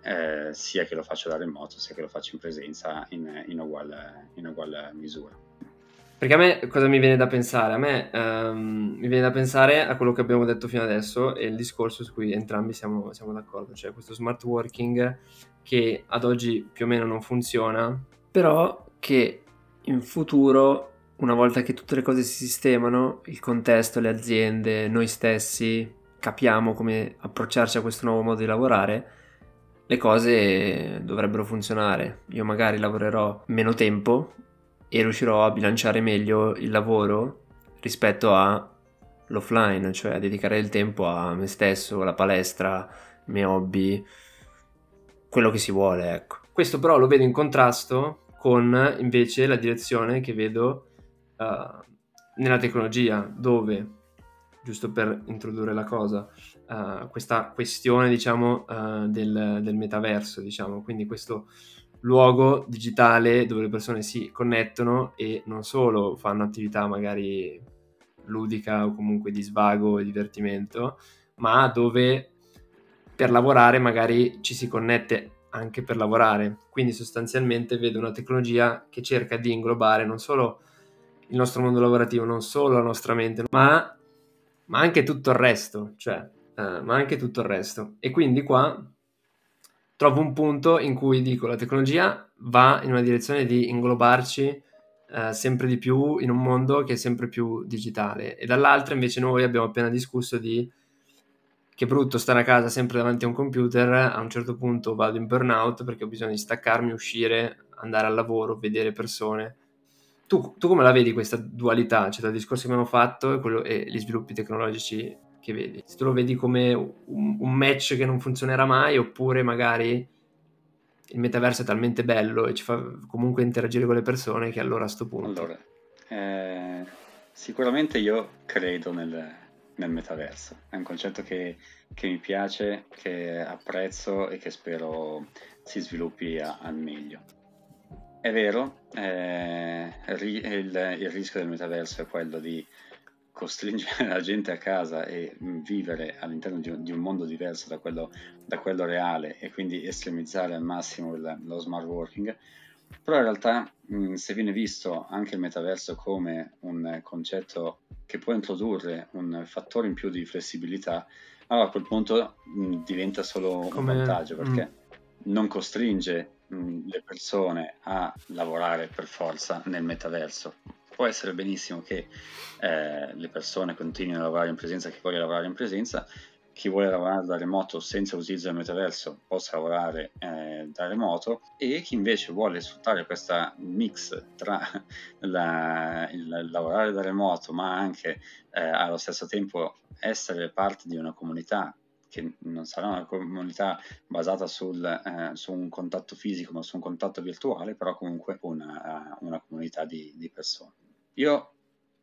eh, 0.00 0.48
sia 0.52 0.84
che 0.84 0.94
lo 0.94 1.02
faccia 1.02 1.28
da 1.28 1.36
remoto 1.36 1.78
sia 1.78 1.94
che 1.94 2.00
lo 2.00 2.08
faccia 2.08 2.30
in 2.32 2.38
presenza 2.38 3.06
in, 3.10 3.44
in, 3.46 3.60
uguale, 3.60 4.30
in 4.36 4.46
uguale 4.46 4.90
misura. 4.94 5.47
Perché 6.18 6.34
a 6.34 6.36
me 6.36 6.66
cosa 6.66 6.88
mi 6.88 6.98
viene 6.98 7.16
da 7.16 7.28
pensare? 7.28 7.74
A 7.74 7.78
me 7.78 8.10
um, 8.12 8.96
mi 8.98 9.06
viene 9.06 9.20
da 9.20 9.30
pensare 9.30 9.86
a 9.86 9.96
quello 9.96 10.10
che 10.10 10.20
abbiamo 10.20 10.44
detto 10.44 10.66
fino 10.66 10.82
adesso 10.82 11.36
e 11.36 11.46
il 11.46 11.54
discorso 11.54 12.02
su 12.02 12.12
cui 12.12 12.32
entrambi 12.32 12.72
siamo, 12.72 13.12
siamo 13.12 13.32
d'accordo, 13.32 13.72
cioè 13.72 13.92
questo 13.92 14.14
smart 14.14 14.42
working 14.42 15.16
che 15.62 16.02
ad 16.08 16.24
oggi 16.24 16.68
più 16.72 16.86
o 16.86 16.88
meno 16.88 17.06
non 17.06 17.22
funziona, 17.22 17.96
però 18.32 18.86
che 18.98 19.42
in 19.82 20.02
futuro, 20.02 20.90
una 21.18 21.34
volta 21.34 21.62
che 21.62 21.72
tutte 21.72 21.94
le 21.94 22.02
cose 22.02 22.22
si 22.22 22.46
sistemano, 22.46 23.20
il 23.26 23.38
contesto, 23.38 24.00
le 24.00 24.08
aziende, 24.08 24.88
noi 24.88 25.06
stessi 25.06 25.94
capiamo 26.18 26.74
come 26.74 27.14
approcciarci 27.16 27.78
a 27.78 27.80
questo 27.80 28.06
nuovo 28.06 28.22
modo 28.22 28.40
di 28.40 28.46
lavorare, 28.46 29.10
le 29.86 29.96
cose 29.96 31.00
dovrebbero 31.04 31.44
funzionare. 31.44 32.22
Io 32.30 32.44
magari 32.44 32.78
lavorerò 32.78 33.44
meno 33.46 33.72
tempo 33.74 34.32
e 34.88 35.02
riuscirò 35.02 35.44
a 35.44 35.50
bilanciare 35.50 36.00
meglio 36.00 36.54
il 36.56 36.70
lavoro 36.70 37.44
rispetto 37.80 38.34
all'offline, 38.34 39.92
cioè 39.92 40.14
a 40.14 40.18
dedicare 40.18 40.58
il 40.58 40.68
tempo 40.68 41.06
a 41.06 41.34
me 41.34 41.46
stesso, 41.46 42.00
alla 42.00 42.14
palestra, 42.14 42.88
i 43.26 43.30
miei 43.30 43.44
hobby, 43.44 44.04
quello 45.28 45.50
che 45.50 45.58
si 45.58 45.70
vuole, 45.70 46.12
ecco. 46.12 46.36
Questo 46.52 46.78
però 46.78 46.98
lo 46.98 47.06
vedo 47.06 47.22
in 47.22 47.32
contrasto 47.32 48.24
con 48.38 48.96
invece 48.98 49.46
la 49.46 49.56
direzione 49.56 50.20
che 50.20 50.32
vedo 50.32 50.90
uh, 51.36 51.84
nella 52.36 52.56
tecnologia, 52.56 53.30
dove, 53.32 53.86
giusto 54.64 54.90
per 54.90 55.22
introdurre 55.26 55.74
la 55.74 55.84
cosa, 55.84 56.28
uh, 56.68 57.08
questa 57.08 57.50
questione, 57.54 58.08
diciamo, 58.08 58.64
uh, 58.68 59.06
del, 59.06 59.60
del, 59.62 59.74
metaverso, 59.74 60.40
diciamo, 60.40 60.82
quindi 60.82 61.06
questo 61.06 61.48
luogo 62.00 62.64
digitale 62.68 63.46
dove 63.46 63.62
le 63.62 63.68
persone 63.68 64.02
si 64.02 64.30
connettono 64.30 65.12
e 65.16 65.42
non 65.46 65.64
solo 65.64 66.16
fanno 66.16 66.44
attività 66.44 66.86
magari 66.86 67.60
ludica 68.26 68.84
o 68.84 68.94
comunque 68.94 69.30
di 69.30 69.42
svago 69.42 69.98
e 69.98 70.04
divertimento, 70.04 70.98
ma 71.36 71.66
dove 71.68 72.30
per 73.14 73.30
lavorare 73.30 73.78
magari 73.78 74.38
ci 74.42 74.54
si 74.54 74.68
connette 74.68 75.32
anche 75.50 75.82
per 75.82 75.96
lavorare. 75.96 76.58
Quindi 76.70 76.92
sostanzialmente 76.92 77.78
vedo 77.78 77.98
una 77.98 78.12
tecnologia 78.12 78.86
che 78.88 79.02
cerca 79.02 79.36
di 79.36 79.50
inglobare 79.50 80.04
non 80.04 80.18
solo 80.18 80.60
il 81.28 81.36
nostro 81.36 81.62
mondo 81.62 81.80
lavorativo, 81.80 82.24
non 82.24 82.42
solo 82.42 82.74
la 82.74 82.82
nostra 82.82 83.14
mente, 83.14 83.44
ma, 83.50 83.96
ma 84.66 84.78
anche 84.78 85.02
tutto 85.02 85.30
il 85.30 85.36
resto, 85.36 85.94
cioè, 85.96 86.16
eh, 86.54 86.80
ma 86.80 86.94
anche 86.94 87.16
tutto 87.16 87.40
il 87.40 87.46
resto. 87.46 87.94
E 87.98 88.10
quindi 88.10 88.42
qua 88.42 88.82
trovo 89.98 90.20
un 90.20 90.32
punto 90.32 90.78
in 90.78 90.94
cui 90.94 91.22
dico 91.22 91.48
la 91.48 91.56
tecnologia 91.56 92.24
va 92.42 92.80
in 92.84 92.92
una 92.92 93.02
direzione 93.02 93.44
di 93.44 93.68
inglobarci 93.68 94.62
eh, 95.10 95.32
sempre 95.32 95.66
di 95.66 95.76
più 95.76 96.18
in 96.18 96.30
un 96.30 96.40
mondo 96.40 96.84
che 96.84 96.92
è 96.92 96.96
sempre 96.96 97.28
più 97.28 97.64
digitale 97.64 98.36
e 98.38 98.46
dall'altra 98.46 98.94
invece 98.94 99.18
noi 99.18 99.42
abbiamo 99.42 99.66
appena 99.66 99.88
discusso 99.88 100.38
di 100.38 100.70
che 101.74 101.86
brutto 101.86 102.16
stare 102.16 102.40
a 102.40 102.44
casa 102.44 102.68
sempre 102.68 102.98
davanti 102.98 103.24
a 103.24 103.28
un 103.28 103.34
computer, 103.34 103.92
a 103.92 104.20
un 104.20 104.30
certo 104.30 104.56
punto 104.56 104.94
vado 104.94 105.16
in 105.16 105.26
burnout 105.26 105.82
perché 105.82 106.04
ho 106.04 106.08
bisogno 106.08 106.30
di 106.30 106.38
staccarmi, 106.38 106.92
uscire, 106.92 107.66
andare 107.76 108.06
al 108.06 108.14
lavoro, 108.14 108.56
vedere 108.56 108.92
persone. 108.92 109.56
Tu, 110.26 110.54
tu 110.58 110.68
come 110.68 110.82
la 110.82 110.92
vedi 110.92 111.12
questa 111.12 111.36
dualità, 111.36 112.10
cioè 112.10 112.22
dal 112.22 112.32
discorso 112.32 112.66
che 112.66 112.72
abbiamo 112.72 112.88
fatto 112.88 113.32
e, 113.32 113.40
quello, 113.40 113.64
e, 113.64 113.84
gli 113.88 113.98
sviluppi 113.98 114.34
tecnologici 114.34 115.16
che 115.48 115.54
vedi? 115.54 115.82
Se 115.86 115.96
tu 115.96 116.04
lo 116.04 116.12
vedi 116.12 116.34
come 116.34 116.74
un, 116.74 117.36
un 117.40 117.52
match 117.54 117.96
che 117.96 118.04
non 118.04 118.20
funzionerà 118.20 118.66
mai 118.66 118.98
oppure 118.98 119.42
magari 119.42 120.06
il 121.10 121.18
metaverso 121.18 121.62
è 121.62 121.64
talmente 121.64 122.04
bello 122.04 122.46
e 122.46 122.54
ci 122.54 122.62
fa 122.62 122.82
comunque 123.06 123.42
interagire 123.42 123.86
con 123.86 123.94
le 123.94 124.02
persone 124.02 124.50
che 124.50 124.60
allora 124.60 124.82
a 124.82 124.86
questo 124.86 125.08
punto... 125.08 125.42
Allora, 125.42 125.58
eh, 126.08 126.84
sicuramente 127.32 127.98
io 127.98 128.28
credo 128.44 128.92
nel 128.92 129.46
nel 129.78 129.90
metaverso. 129.90 130.56
È 130.68 130.76
un 130.76 130.82
concetto 130.82 131.22
che, 131.22 131.56
che, 131.94 132.08
mi 132.08 132.18
piace, 132.18 132.86
che 132.90 133.40
apprezzo 133.40 134.28
e 134.28 134.38
che 134.38 134.50
spero 134.50 135.26
si 135.62 135.80
sviluppi 135.80 136.38
a, 136.38 136.58
al 136.60 136.74
meglio. 136.74 137.20
È 138.20 138.32
vero, 138.32 138.80
eh, 138.94 139.92
il, 140.08 140.96
il 140.98 141.10
rischio 141.10 141.40
del 141.40 141.48
metaverso 141.48 142.02
è 142.02 142.06
quello 142.06 142.40
di 142.40 142.66
costringere 143.38 144.08
la 144.08 144.20
gente 144.20 144.50
a 144.50 144.58
casa 144.58 145.06
e 145.06 145.36
vivere 145.38 146.18
all'interno 146.18 146.58
di 146.58 146.70
un, 146.70 146.82
di 146.82 146.90
un 146.90 146.98
mondo 146.98 147.24
diverso 147.24 147.68
da 147.68 147.78
quello, 147.78 148.10
da 148.44 148.58
quello, 148.58 148.84
reale 148.84 149.38
e 149.38 149.52
quindi 149.52 149.86
estremizzare 149.86 150.54
al 150.54 150.62
massimo 150.62 151.14
il, 151.14 151.38
lo 151.44 151.58
smart 151.58 151.86
working, 151.86 152.36
però 153.04 153.18
in 153.18 153.22
realtà 153.22 153.70
mh, 153.86 154.14
se 154.14 154.34
viene 154.34 154.50
visto 154.50 155.06
anche 155.08 155.34
il 155.34 155.40
metaverso 155.40 155.94
come 155.94 156.54
un 156.60 157.00
concetto 157.04 157.80
che 158.06 158.18
può 158.18 158.32
introdurre 158.32 159.08
un 159.12 159.44
fattore 159.46 159.86
in 159.86 159.94
più 159.94 160.10
di 160.10 160.24
flessibilità, 160.24 161.06
allora 161.46 161.68
a 161.68 161.70
quel 161.70 161.84
punto 161.84 162.34
mh, 162.42 162.82
diventa 162.84 163.22
solo 163.22 163.68
come... 163.68 163.92
un 163.92 163.98
vantaggio 163.98 164.36
perché 164.36 164.64
mh. 164.64 165.30
non 165.30 165.46
costringe 165.46 166.30
le 166.48 167.02
persone 167.04 167.74
a 167.82 168.12
lavorare 168.28 168.88
per 168.88 169.06
forza 169.06 169.62
nel 169.66 169.84
metaverso, 169.84 170.54
può 170.98 171.06
essere 171.06 171.32
benissimo 171.32 171.80
che 171.80 172.08
eh, 172.58 173.14
le 173.14 173.28
persone 173.28 173.76
continuino 173.76 174.18
a 174.18 174.22
lavorare 174.22 174.48
in 174.48 174.56
presenza, 174.56 174.90
chi 174.90 174.98
vuole 175.00 175.20
lavorare 175.20 175.46
in 175.46 175.54
presenza, 175.54 176.04
chi 176.52 176.68
vuole 176.68 176.90
lavorare 176.90 177.24
da 177.24 177.36
remoto 177.36 177.78
senza 177.78 178.16
utilizzo 178.16 178.48
del 178.48 178.56
metaverso 178.56 179.20
possa 179.28 179.54
lavorare 179.54 180.10
eh, 180.18 180.68
da 180.72 180.88
remoto 180.88 181.42
e 181.56 181.82
chi 181.82 181.94
invece 181.94 182.32
vuole 182.32 182.60
sfruttare 182.60 183.06
questa 183.06 183.54
mix 183.58 184.26
tra 184.34 184.60
la, 185.20 186.10
il 186.10 186.48
lavorare 186.50 186.90
da 186.90 187.00
remoto 187.00 187.52
ma 187.52 187.76
anche 187.76 188.20
eh, 188.50 188.60
allo 188.60 188.96
stesso 188.96 189.28
tempo 189.28 189.76
essere 190.00 190.50
parte 190.50 190.88
di 190.88 190.96
una 190.96 191.12
comunità 191.12 191.76
che 192.08 192.32
non 192.38 192.64
sarà 192.64 192.88
una 192.88 193.04
comunità 193.04 193.78
basata 194.08 194.48
sul, 194.48 194.84
eh, 194.84 195.36
su 195.36 195.52
un 195.52 195.68
contatto 195.68 196.16
fisico 196.16 196.54
ma 196.54 196.62
su 196.62 196.74
un 196.74 196.82
contatto 196.82 197.22
virtuale, 197.22 197.76
però 197.76 197.94
comunque 197.94 198.38
una, 198.40 199.16
una 199.20 199.40
comunità 199.46 199.84
di, 199.84 200.12
di 200.16 200.28
persone. 200.28 200.87
Io 201.18 201.50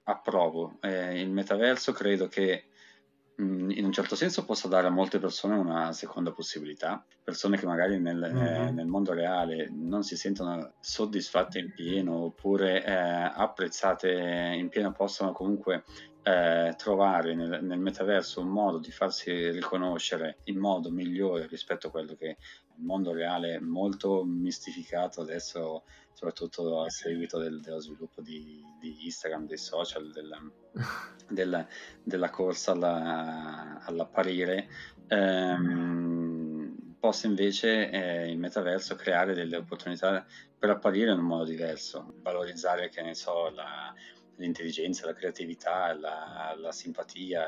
approvo. 0.03 0.77
Eh, 0.81 1.19
il 1.19 1.31
metaverso 1.31 1.91
credo 1.91 2.27
che 2.27 2.65
mh, 3.35 3.43
mm, 3.43 3.71
in 3.71 3.85
un 3.85 3.91
certo 3.91 4.15
senso 4.15 4.45
possa 4.45 4.67
dare 4.67 4.87
a 4.87 4.91
molte 4.91 5.19
persone 5.19 5.55
una 5.55 5.91
seconda 5.93 6.31
possibilità, 6.31 7.03
persone 7.23 7.57
che 7.57 7.65
magari 7.65 7.99
nel, 7.99 8.17
mm-hmm. 8.17 8.67
eh, 8.67 8.71
nel 8.71 8.87
mondo 8.87 9.13
reale 9.13 9.69
non 9.71 10.03
si 10.03 10.15
sentono 10.15 10.73
soddisfatte 10.79 11.59
in 11.59 11.73
pieno 11.73 12.25
oppure 12.25 12.83
eh, 12.83 12.91
apprezzate 12.93 14.11
in 14.57 14.69
pieno 14.69 14.91
possono 14.91 15.31
comunque 15.31 15.83
eh, 16.27 16.73
trovare 16.75 17.35
nel, 17.35 17.63
nel, 17.63 17.77
metaverso 17.77 18.41
un 18.41 18.47
modo 18.47 18.79
di 18.79 18.89
farsi 18.89 19.51
riconoscere 19.51 20.39
in 20.45 20.57
modo 20.57 20.89
migliore 20.89 21.45
rispetto 21.45 21.85
a 21.85 21.91
quello 21.91 22.15
che 22.15 22.37
il 22.77 22.83
mondo 22.83 23.13
reale 23.13 23.53
è 23.53 23.59
molto 23.59 24.23
mistificato 24.23 25.21
adesso, 25.21 25.83
soprattutto 26.13 26.81
a 26.81 26.89
seguito 26.89 27.37
del, 27.37 27.61
dello 27.61 27.79
sviluppo 27.79 28.21
di, 28.21 28.59
di, 28.79 29.05
Instagram, 29.05 29.45
dei 29.45 29.59
social, 29.59 30.11
della, 30.11 30.41
della, 31.29 31.67
della 32.01 32.29
corsa 32.31 32.71
alla, 32.71 33.81
all'apparire. 33.83 34.67
Ehm, 35.07 36.95
possa 36.99 37.27
invece 37.27 37.91
eh, 37.91 38.31
il 38.31 38.39
metaverso 38.39 38.95
creare 38.95 39.35
delle 39.35 39.57
opportunità 39.57 40.25
per 40.57 40.71
apparire 40.71 41.11
in 41.11 41.19
un 41.19 41.25
modo 41.25 41.43
diverso, 41.43 42.15
valorizzare, 42.23 42.89
che 42.89 43.03
ne 43.03 43.13
so, 43.13 43.51
la, 43.51 43.93
l'intelligenza, 44.37 45.05
la 45.05 45.13
creatività, 45.13 45.93
la, 45.93 46.55
la 46.57 46.71
simpatia, 46.71 47.45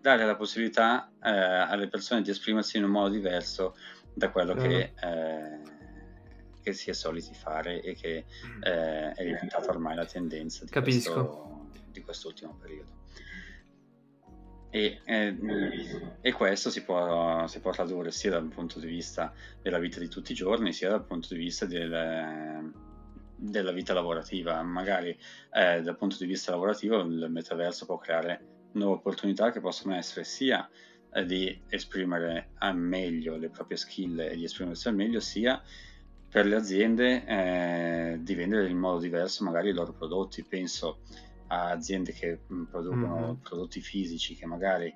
dare 0.00 0.24
la 0.24 0.36
possibilità 0.36 1.12
eh, 1.22 1.30
alle 1.30 1.88
persone 1.88 2.22
di 2.22 2.30
esprimersi 2.30 2.76
in 2.76 2.84
un 2.84 2.90
modo 2.90 3.08
diverso 3.08 3.76
da 4.12 4.30
quello 4.30 4.54
che, 4.54 4.92
mm. 4.92 5.08
eh, 5.08 5.60
che, 6.60 6.72
si 6.72 6.90
è 6.90 6.92
soliti 6.92 7.32
fare 7.34 7.80
e 7.80 7.94
che 7.94 8.24
mm. 8.46 8.62
eh, 8.62 9.12
è 9.12 9.24
diventata 9.24 9.70
ormai 9.70 9.94
la 9.94 10.04
tendenza 10.04 10.64
di, 10.64 10.70
questo, 10.70 11.70
di 11.90 12.02
quest'ultimo 12.02 12.56
periodo. 12.60 13.00
E, 14.74 15.00
eh, 15.04 15.36
e, 16.22 16.32
questo 16.32 16.70
si 16.70 16.82
può, 16.82 17.46
si 17.46 17.60
può, 17.60 17.72
tradurre 17.72 18.10
sia 18.10 18.30
dal 18.30 18.48
punto 18.48 18.80
di 18.80 18.86
vista 18.86 19.32
della 19.60 19.78
vita 19.78 20.00
di 20.00 20.08
tutti 20.08 20.32
i 20.32 20.34
giorni, 20.34 20.72
sia 20.72 20.88
dal 20.88 21.04
punto 21.04 21.28
di 21.34 21.40
vista 21.40 21.66
del, 21.66 22.72
della 23.42 23.72
vita 23.72 23.92
lavorativa. 23.92 24.62
Magari 24.62 25.16
eh, 25.52 25.82
dal 25.82 25.96
punto 25.96 26.16
di 26.18 26.26
vista 26.26 26.52
lavorativo 26.52 27.00
il 27.00 27.26
metaverso 27.28 27.86
può 27.86 27.98
creare 27.98 28.68
nuove 28.72 28.94
opportunità 28.94 29.50
che 29.50 29.60
possono 29.60 29.94
essere 29.94 30.24
sia 30.24 30.68
eh, 31.12 31.26
di 31.26 31.60
esprimere 31.68 32.50
al 32.58 32.76
meglio 32.76 33.36
le 33.36 33.50
proprie 33.50 33.76
skill 33.76 34.20
e 34.20 34.36
di 34.36 34.44
esprimersi 34.44 34.88
al 34.88 34.94
meglio, 34.94 35.20
sia 35.20 35.60
per 36.28 36.46
le 36.46 36.56
aziende 36.56 37.24
eh, 37.26 38.18
di 38.20 38.34
vendere 38.34 38.68
in 38.68 38.78
modo 38.78 38.98
diverso 38.98 39.44
magari 39.44 39.70
i 39.70 39.74
loro 39.74 39.92
prodotti. 39.92 40.44
Penso 40.44 41.00
a 41.52 41.68
aziende 41.68 42.12
che 42.12 42.40
mm, 42.50 42.64
producono 42.64 43.20
mm-hmm. 43.20 43.34
prodotti 43.42 43.80
fisici 43.82 44.34
che 44.34 44.46
magari 44.46 44.92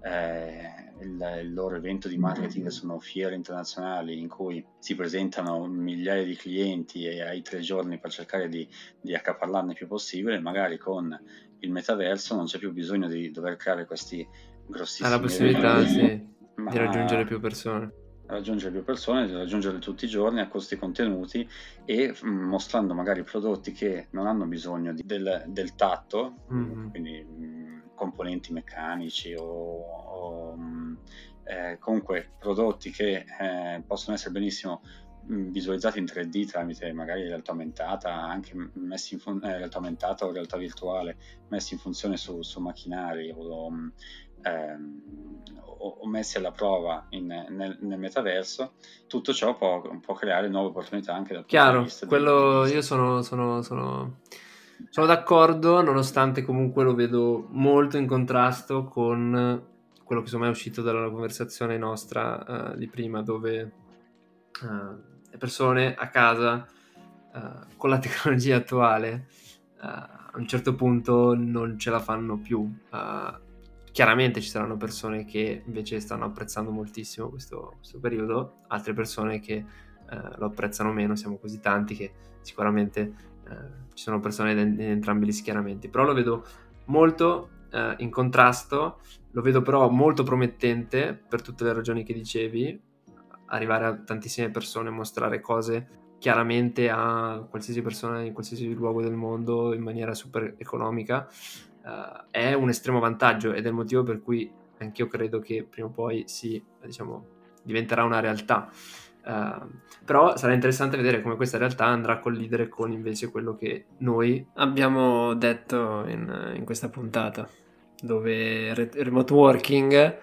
eh, 0.00 0.92
il, 1.00 1.40
il, 1.42 1.52
loro 1.52 1.76
evento 1.76 2.08
di 2.08 2.16
marketing 2.16 2.68
sono 2.68 2.98
fiere 2.98 3.34
internazionali 3.34 4.18
in 4.18 4.28
cui 4.28 4.64
si 4.78 4.94
presentano 4.94 5.66
migliaia 5.66 6.24
di 6.24 6.34
clienti 6.34 7.04
e 7.04 7.20
hai 7.20 7.42
tre 7.42 7.60
giorni 7.60 7.98
per 7.98 8.10
cercare 8.10 8.48
di, 8.48 8.66
di 9.00 9.14
accaparlarne 9.14 9.72
il 9.72 9.76
più 9.76 9.86
possibile, 9.86 10.40
magari 10.40 10.78
con 10.78 11.14
il 11.60 11.70
metaverso 11.70 12.34
non 12.34 12.46
c'è 12.46 12.58
più 12.58 12.72
bisogno 12.72 13.06
di 13.06 13.30
dover 13.30 13.56
creare 13.56 13.84
questi 13.84 14.26
grossissimi... 14.66 15.08
Ha 15.08 15.12
la 15.12 15.20
possibilità 15.20 15.84
sì, 15.84 16.00
di 16.00 16.76
raggiungere 16.76 17.24
più 17.24 17.38
persone 17.38 18.06
raggiungere 18.28 18.72
più 18.72 18.84
persone, 18.84 19.26
di 19.26 19.32
raggiungere 19.32 19.78
tutti 19.78 20.04
i 20.04 20.08
giorni 20.08 20.40
a 20.40 20.48
costi 20.48 20.76
contenuti 20.76 21.48
e 21.84 22.14
mm, 22.24 22.44
mostrando 22.44 22.94
magari 22.94 23.24
prodotti 23.24 23.72
che 23.72 24.08
non 24.10 24.26
hanno 24.26 24.46
bisogno 24.46 24.92
di, 24.92 25.02
del, 25.04 25.44
del, 25.46 25.74
tatto, 25.74 26.34
mm-hmm. 26.52 26.90
quindi 26.90 27.22
mh, 27.22 27.44
mm, 27.44 27.78
componenti 27.94 28.52
meccanici 28.52 29.34
o, 29.34 29.44
o 29.44 30.56
mh, 30.56 30.98
eh, 31.44 31.78
comunque 31.80 32.32
prodotti 32.38 32.90
che 32.90 33.24
eh, 33.40 33.82
possono 33.86 34.14
essere 34.14 34.32
benissimo 34.32 34.82
mm, 35.30 35.50
visualizzati 35.50 35.98
in 35.98 36.04
3D 36.04 36.46
tramite 36.48 36.92
magari 36.92 37.22
realtà 37.22 37.52
aumentata, 37.52 38.12
anche 38.12 38.52
messi 38.74 39.14
in 39.14 39.20
fun- 39.20 39.42
eh, 39.42 39.56
realtà 39.56 39.78
aumentata 39.78 40.26
o 40.26 40.32
realtà 40.32 40.58
virtuale, 40.58 41.16
messi 41.48 41.72
in 41.72 41.80
funzione 41.80 42.18
su, 42.18 42.42
su 42.42 42.60
macchinari 42.60 43.32
o, 43.34 43.70
ehm, 44.42 45.02
o, 45.78 46.06
messi 46.06 46.38
alla 46.38 46.50
prova 46.50 47.06
in, 47.10 47.26
nel, 47.26 47.76
nel, 47.80 47.98
metaverso, 47.98 48.72
tutto 49.06 49.32
ciò 49.32 49.56
può, 49.56 49.80
può, 50.00 50.14
creare 50.14 50.48
nuove 50.48 50.68
opportunità 50.68 51.14
anche 51.14 51.34
dal 51.34 51.46
Chiaro, 51.46 51.80
punto 51.82 51.94
di. 52.00 52.06
Quello 52.06 52.66
io 52.66 52.82
sono, 52.82 53.22
sono, 53.22 53.62
sono, 53.62 54.20
sono 54.90 55.06
d'accordo, 55.06 55.82
nonostante 55.82 56.42
comunque 56.42 56.84
lo 56.84 56.94
vedo 56.94 57.46
molto 57.50 57.96
in 57.96 58.06
contrasto 58.06 58.84
con 58.84 59.62
quello 60.02 60.22
che 60.22 60.28
insomma 60.28 60.46
è 60.46 60.50
uscito 60.50 60.82
dalla 60.82 61.10
conversazione 61.10 61.76
nostra 61.76 62.72
uh, 62.72 62.76
di 62.76 62.88
prima, 62.88 63.22
dove 63.22 63.72
uh, 64.62 64.66
le 65.30 65.36
persone 65.36 65.94
a 65.94 66.08
casa 66.08 66.66
uh, 67.34 67.76
con 67.76 67.90
la 67.90 67.98
tecnologia 68.00 68.56
attuale 68.56 69.26
a 69.80 70.30
un 70.34 70.48
certo 70.48 70.74
punto 70.74 71.34
non 71.36 71.78
ce 71.78 71.90
la 71.90 72.00
fanno 72.00 72.36
più 72.36 72.68
Chiaramente 73.92 74.40
ci 74.40 74.48
saranno 74.48 74.76
persone 74.76 75.24
che 75.24 75.62
invece 75.64 76.00
stanno 76.00 76.24
apprezzando 76.24 76.70
moltissimo 76.70 77.28
questo, 77.28 77.74
questo 77.76 77.98
periodo, 77.98 78.54
altre 78.68 78.92
persone 78.92 79.40
che 79.40 79.54
eh, 79.54 80.20
lo 80.36 80.46
apprezzano 80.46 80.92
meno, 80.92 81.16
siamo 81.16 81.38
così 81.38 81.60
tanti 81.60 81.94
che 81.94 82.12
sicuramente 82.40 83.00
eh, 83.48 83.86
ci 83.94 84.04
sono 84.04 84.20
persone 84.20 84.52
in, 84.52 84.80
entrambi 84.80 85.26
gli 85.26 85.32
schieramenti, 85.32 85.88
però 85.88 86.04
lo 86.04 86.14
vedo 86.14 86.44
molto 86.86 87.50
eh, 87.70 87.94
in 87.98 88.10
contrasto, 88.10 89.00
lo 89.32 89.42
vedo 89.42 89.62
però 89.62 89.88
molto 89.90 90.22
promettente 90.22 91.14
per 91.14 91.42
tutte 91.42 91.64
le 91.64 91.72
ragioni 91.72 92.04
che 92.04 92.14
dicevi, 92.14 92.80
arrivare 93.46 93.86
a 93.86 93.96
tantissime 93.96 94.50
persone, 94.50 94.90
mostrare 94.90 95.40
cose 95.40 96.06
chiaramente 96.18 96.90
a 96.90 97.46
qualsiasi 97.48 97.80
persona 97.80 98.22
in 98.22 98.32
qualsiasi 98.32 98.72
luogo 98.74 99.00
del 99.00 99.14
mondo 99.14 99.72
in 99.72 99.82
maniera 99.82 100.14
super 100.14 100.54
economica 100.58 101.28
uh, 101.84 102.24
è 102.30 102.52
un 102.52 102.68
estremo 102.68 102.98
vantaggio 102.98 103.52
ed 103.52 103.64
è 103.64 103.68
il 103.68 103.74
motivo 103.74 104.02
per 104.02 104.22
cui 104.22 104.50
anch'io 104.78 105.06
credo 105.06 105.40
che 105.40 105.66
prima 105.68 105.88
o 105.88 105.90
poi 105.90 106.24
si, 106.26 106.62
diciamo, 106.84 107.26
diventerà 107.62 108.04
una 108.04 108.20
realtà. 108.20 108.70
Uh, 109.24 109.66
però 110.04 110.36
sarà 110.36 110.54
interessante 110.54 110.96
vedere 110.96 111.20
come 111.20 111.36
questa 111.36 111.58
realtà 111.58 111.84
andrà 111.84 112.14
a 112.14 112.18
collidere 112.18 112.68
con 112.68 112.92
invece 112.92 113.30
quello 113.30 113.54
che 113.56 113.84
noi 113.98 114.46
abbiamo 114.54 115.34
detto 115.34 116.04
in, 116.06 116.54
in 116.54 116.64
questa 116.64 116.88
puntata, 116.88 117.48
dove 118.00 118.72
re- 118.72 118.90
remote 118.94 119.32
working 119.32 120.18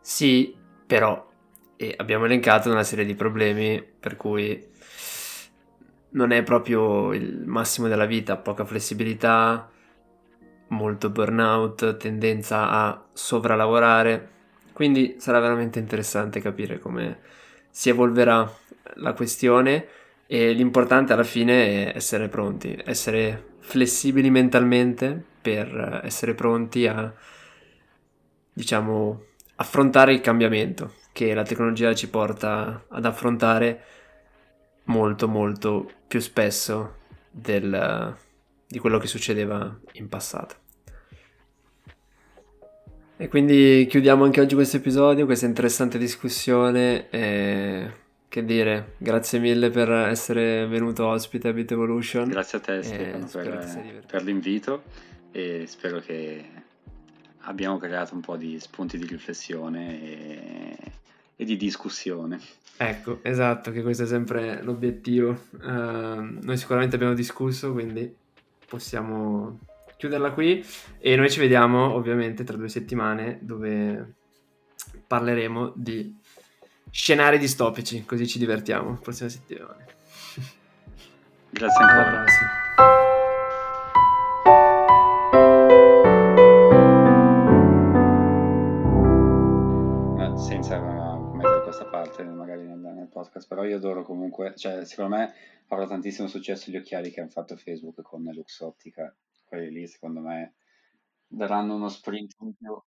sì, 0.00 0.56
però 0.86 1.28
e 1.76 1.94
abbiamo 1.96 2.26
elencato 2.26 2.70
una 2.70 2.82
serie 2.82 3.06
di 3.06 3.14
problemi 3.14 3.82
per 3.82 4.16
cui 4.16 4.68
non 6.10 6.30
è 6.30 6.42
proprio 6.42 7.14
il 7.14 7.46
massimo 7.46 7.88
della 7.88 8.04
vita, 8.04 8.36
poca 8.36 8.66
flessibilità, 8.66 9.69
molto 10.70 11.10
burnout, 11.10 11.96
tendenza 11.96 12.68
a 12.70 13.04
sovralavorare, 13.12 14.28
quindi 14.72 15.16
sarà 15.18 15.40
veramente 15.40 15.78
interessante 15.78 16.40
capire 16.40 16.78
come 16.78 17.18
si 17.70 17.88
evolverà 17.88 18.50
la 18.94 19.12
questione 19.12 19.86
e 20.26 20.52
l'importante 20.52 21.12
alla 21.12 21.24
fine 21.24 21.92
è 21.92 21.96
essere 21.96 22.28
pronti, 22.28 22.78
essere 22.84 23.54
flessibili 23.58 24.30
mentalmente 24.30 25.22
per 25.40 26.00
essere 26.04 26.34
pronti 26.34 26.86
a, 26.86 27.12
diciamo, 28.52 29.24
affrontare 29.56 30.12
il 30.12 30.20
cambiamento 30.20 30.94
che 31.12 31.34
la 31.34 31.42
tecnologia 31.42 31.94
ci 31.94 32.08
porta 32.08 32.84
ad 32.88 33.04
affrontare 33.04 33.84
molto 34.84 35.28
molto 35.28 35.90
più 36.06 36.20
spesso 36.20 36.96
del, 37.30 38.16
di 38.70 38.78
quello 38.78 38.98
che 38.98 39.08
succedeva 39.08 39.76
in 39.94 40.08
passato. 40.08 40.54
E 43.16 43.28
quindi 43.28 43.84
chiudiamo 43.90 44.22
anche 44.22 44.40
oggi 44.40 44.54
questo 44.54 44.76
episodio, 44.76 45.26
questa 45.26 45.44
interessante 45.44 45.98
discussione. 45.98 47.10
E, 47.10 47.92
che 48.28 48.44
dire, 48.44 48.94
grazie 48.98 49.40
mille 49.40 49.70
per 49.70 49.90
essere 49.90 50.64
venuto 50.68 51.04
ospite 51.04 51.48
a 51.48 51.52
Bit 51.52 51.72
Evolution. 51.72 52.28
Grazie 52.28 52.58
a 52.58 52.60
te 52.60 52.82
Stefano 52.82 53.26
per, 53.26 54.04
per 54.06 54.22
l'invito 54.22 54.84
e 55.32 55.64
spero 55.66 55.98
che 55.98 56.44
abbiamo 57.40 57.76
creato 57.76 58.14
un 58.14 58.20
po' 58.20 58.36
di 58.36 58.58
spunti 58.60 58.98
di 58.98 59.06
riflessione 59.06 60.00
e, 60.00 60.76
e 61.34 61.44
di 61.44 61.56
discussione. 61.56 62.38
Ecco, 62.76 63.18
esatto, 63.22 63.72
che 63.72 63.82
questo 63.82 64.04
è 64.04 64.06
sempre 64.06 64.62
l'obiettivo. 64.62 65.46
Uh, 65.60 66.38
noi 66.40 66.56
sicuramente 66.56 66.94
abbiamo 66.94 67.14
discusso, 67.14 67.72
quindi 67.72 68.16
possiamo 68.70 69.58
chiuderla 69.96 70.30
qui 70.30 70.64
e 71.00 71.16
noi 71.16 71.28
ci 71.28 71.40
vediamo 71.40 71.92
ovviamente 71.92 72.44
tra 72.44 72.56
due 72.56 72.68
settimane 72.68 73.38
dove 73.42 74.14
parleremo 75.06 75.72
di 75.74 76.16
scenari 76.88 77.38
distopici, 77.38 78.04
così 78.04 78.28
ci 78.28 78.38
divertiamo. 78.38 78.96
Prossima 79.02 79.28
settimana. 79.28 79.84
Grazie 81.50 81.84
ancora. 81.84 82.59
Podcast, 93.20 93.46
però 93.48 93.64
io 93.64 93.76
adoro 93.76 94.02
comunque, 94.02 94.54
cioè 94.56 94.84
secondo 94.84 95.16
me 95.16 95.32
avrà 95.68 95.86
tantissimo 95.86 96.26
successo 96.28 96.70
gli 96.70 96.76
occhiali 96.76 97.10
che 97.10 97.20
hanno 97.20 97.30
fatto 97.30 97.56
Facebook 97.56 98.02
con 98.02 98.22
Lux 98.22 98.60
Optica 98.60 99.14
quelli 99.50 99.70
lì 99.72 99.86
secondo 99.88 100.20
me 100.20 100.54
daranno 101.26 101.74
uno 101.74 101.88
sprint 101.88 102.36
in 102.40 102.54
più 102.54 102.80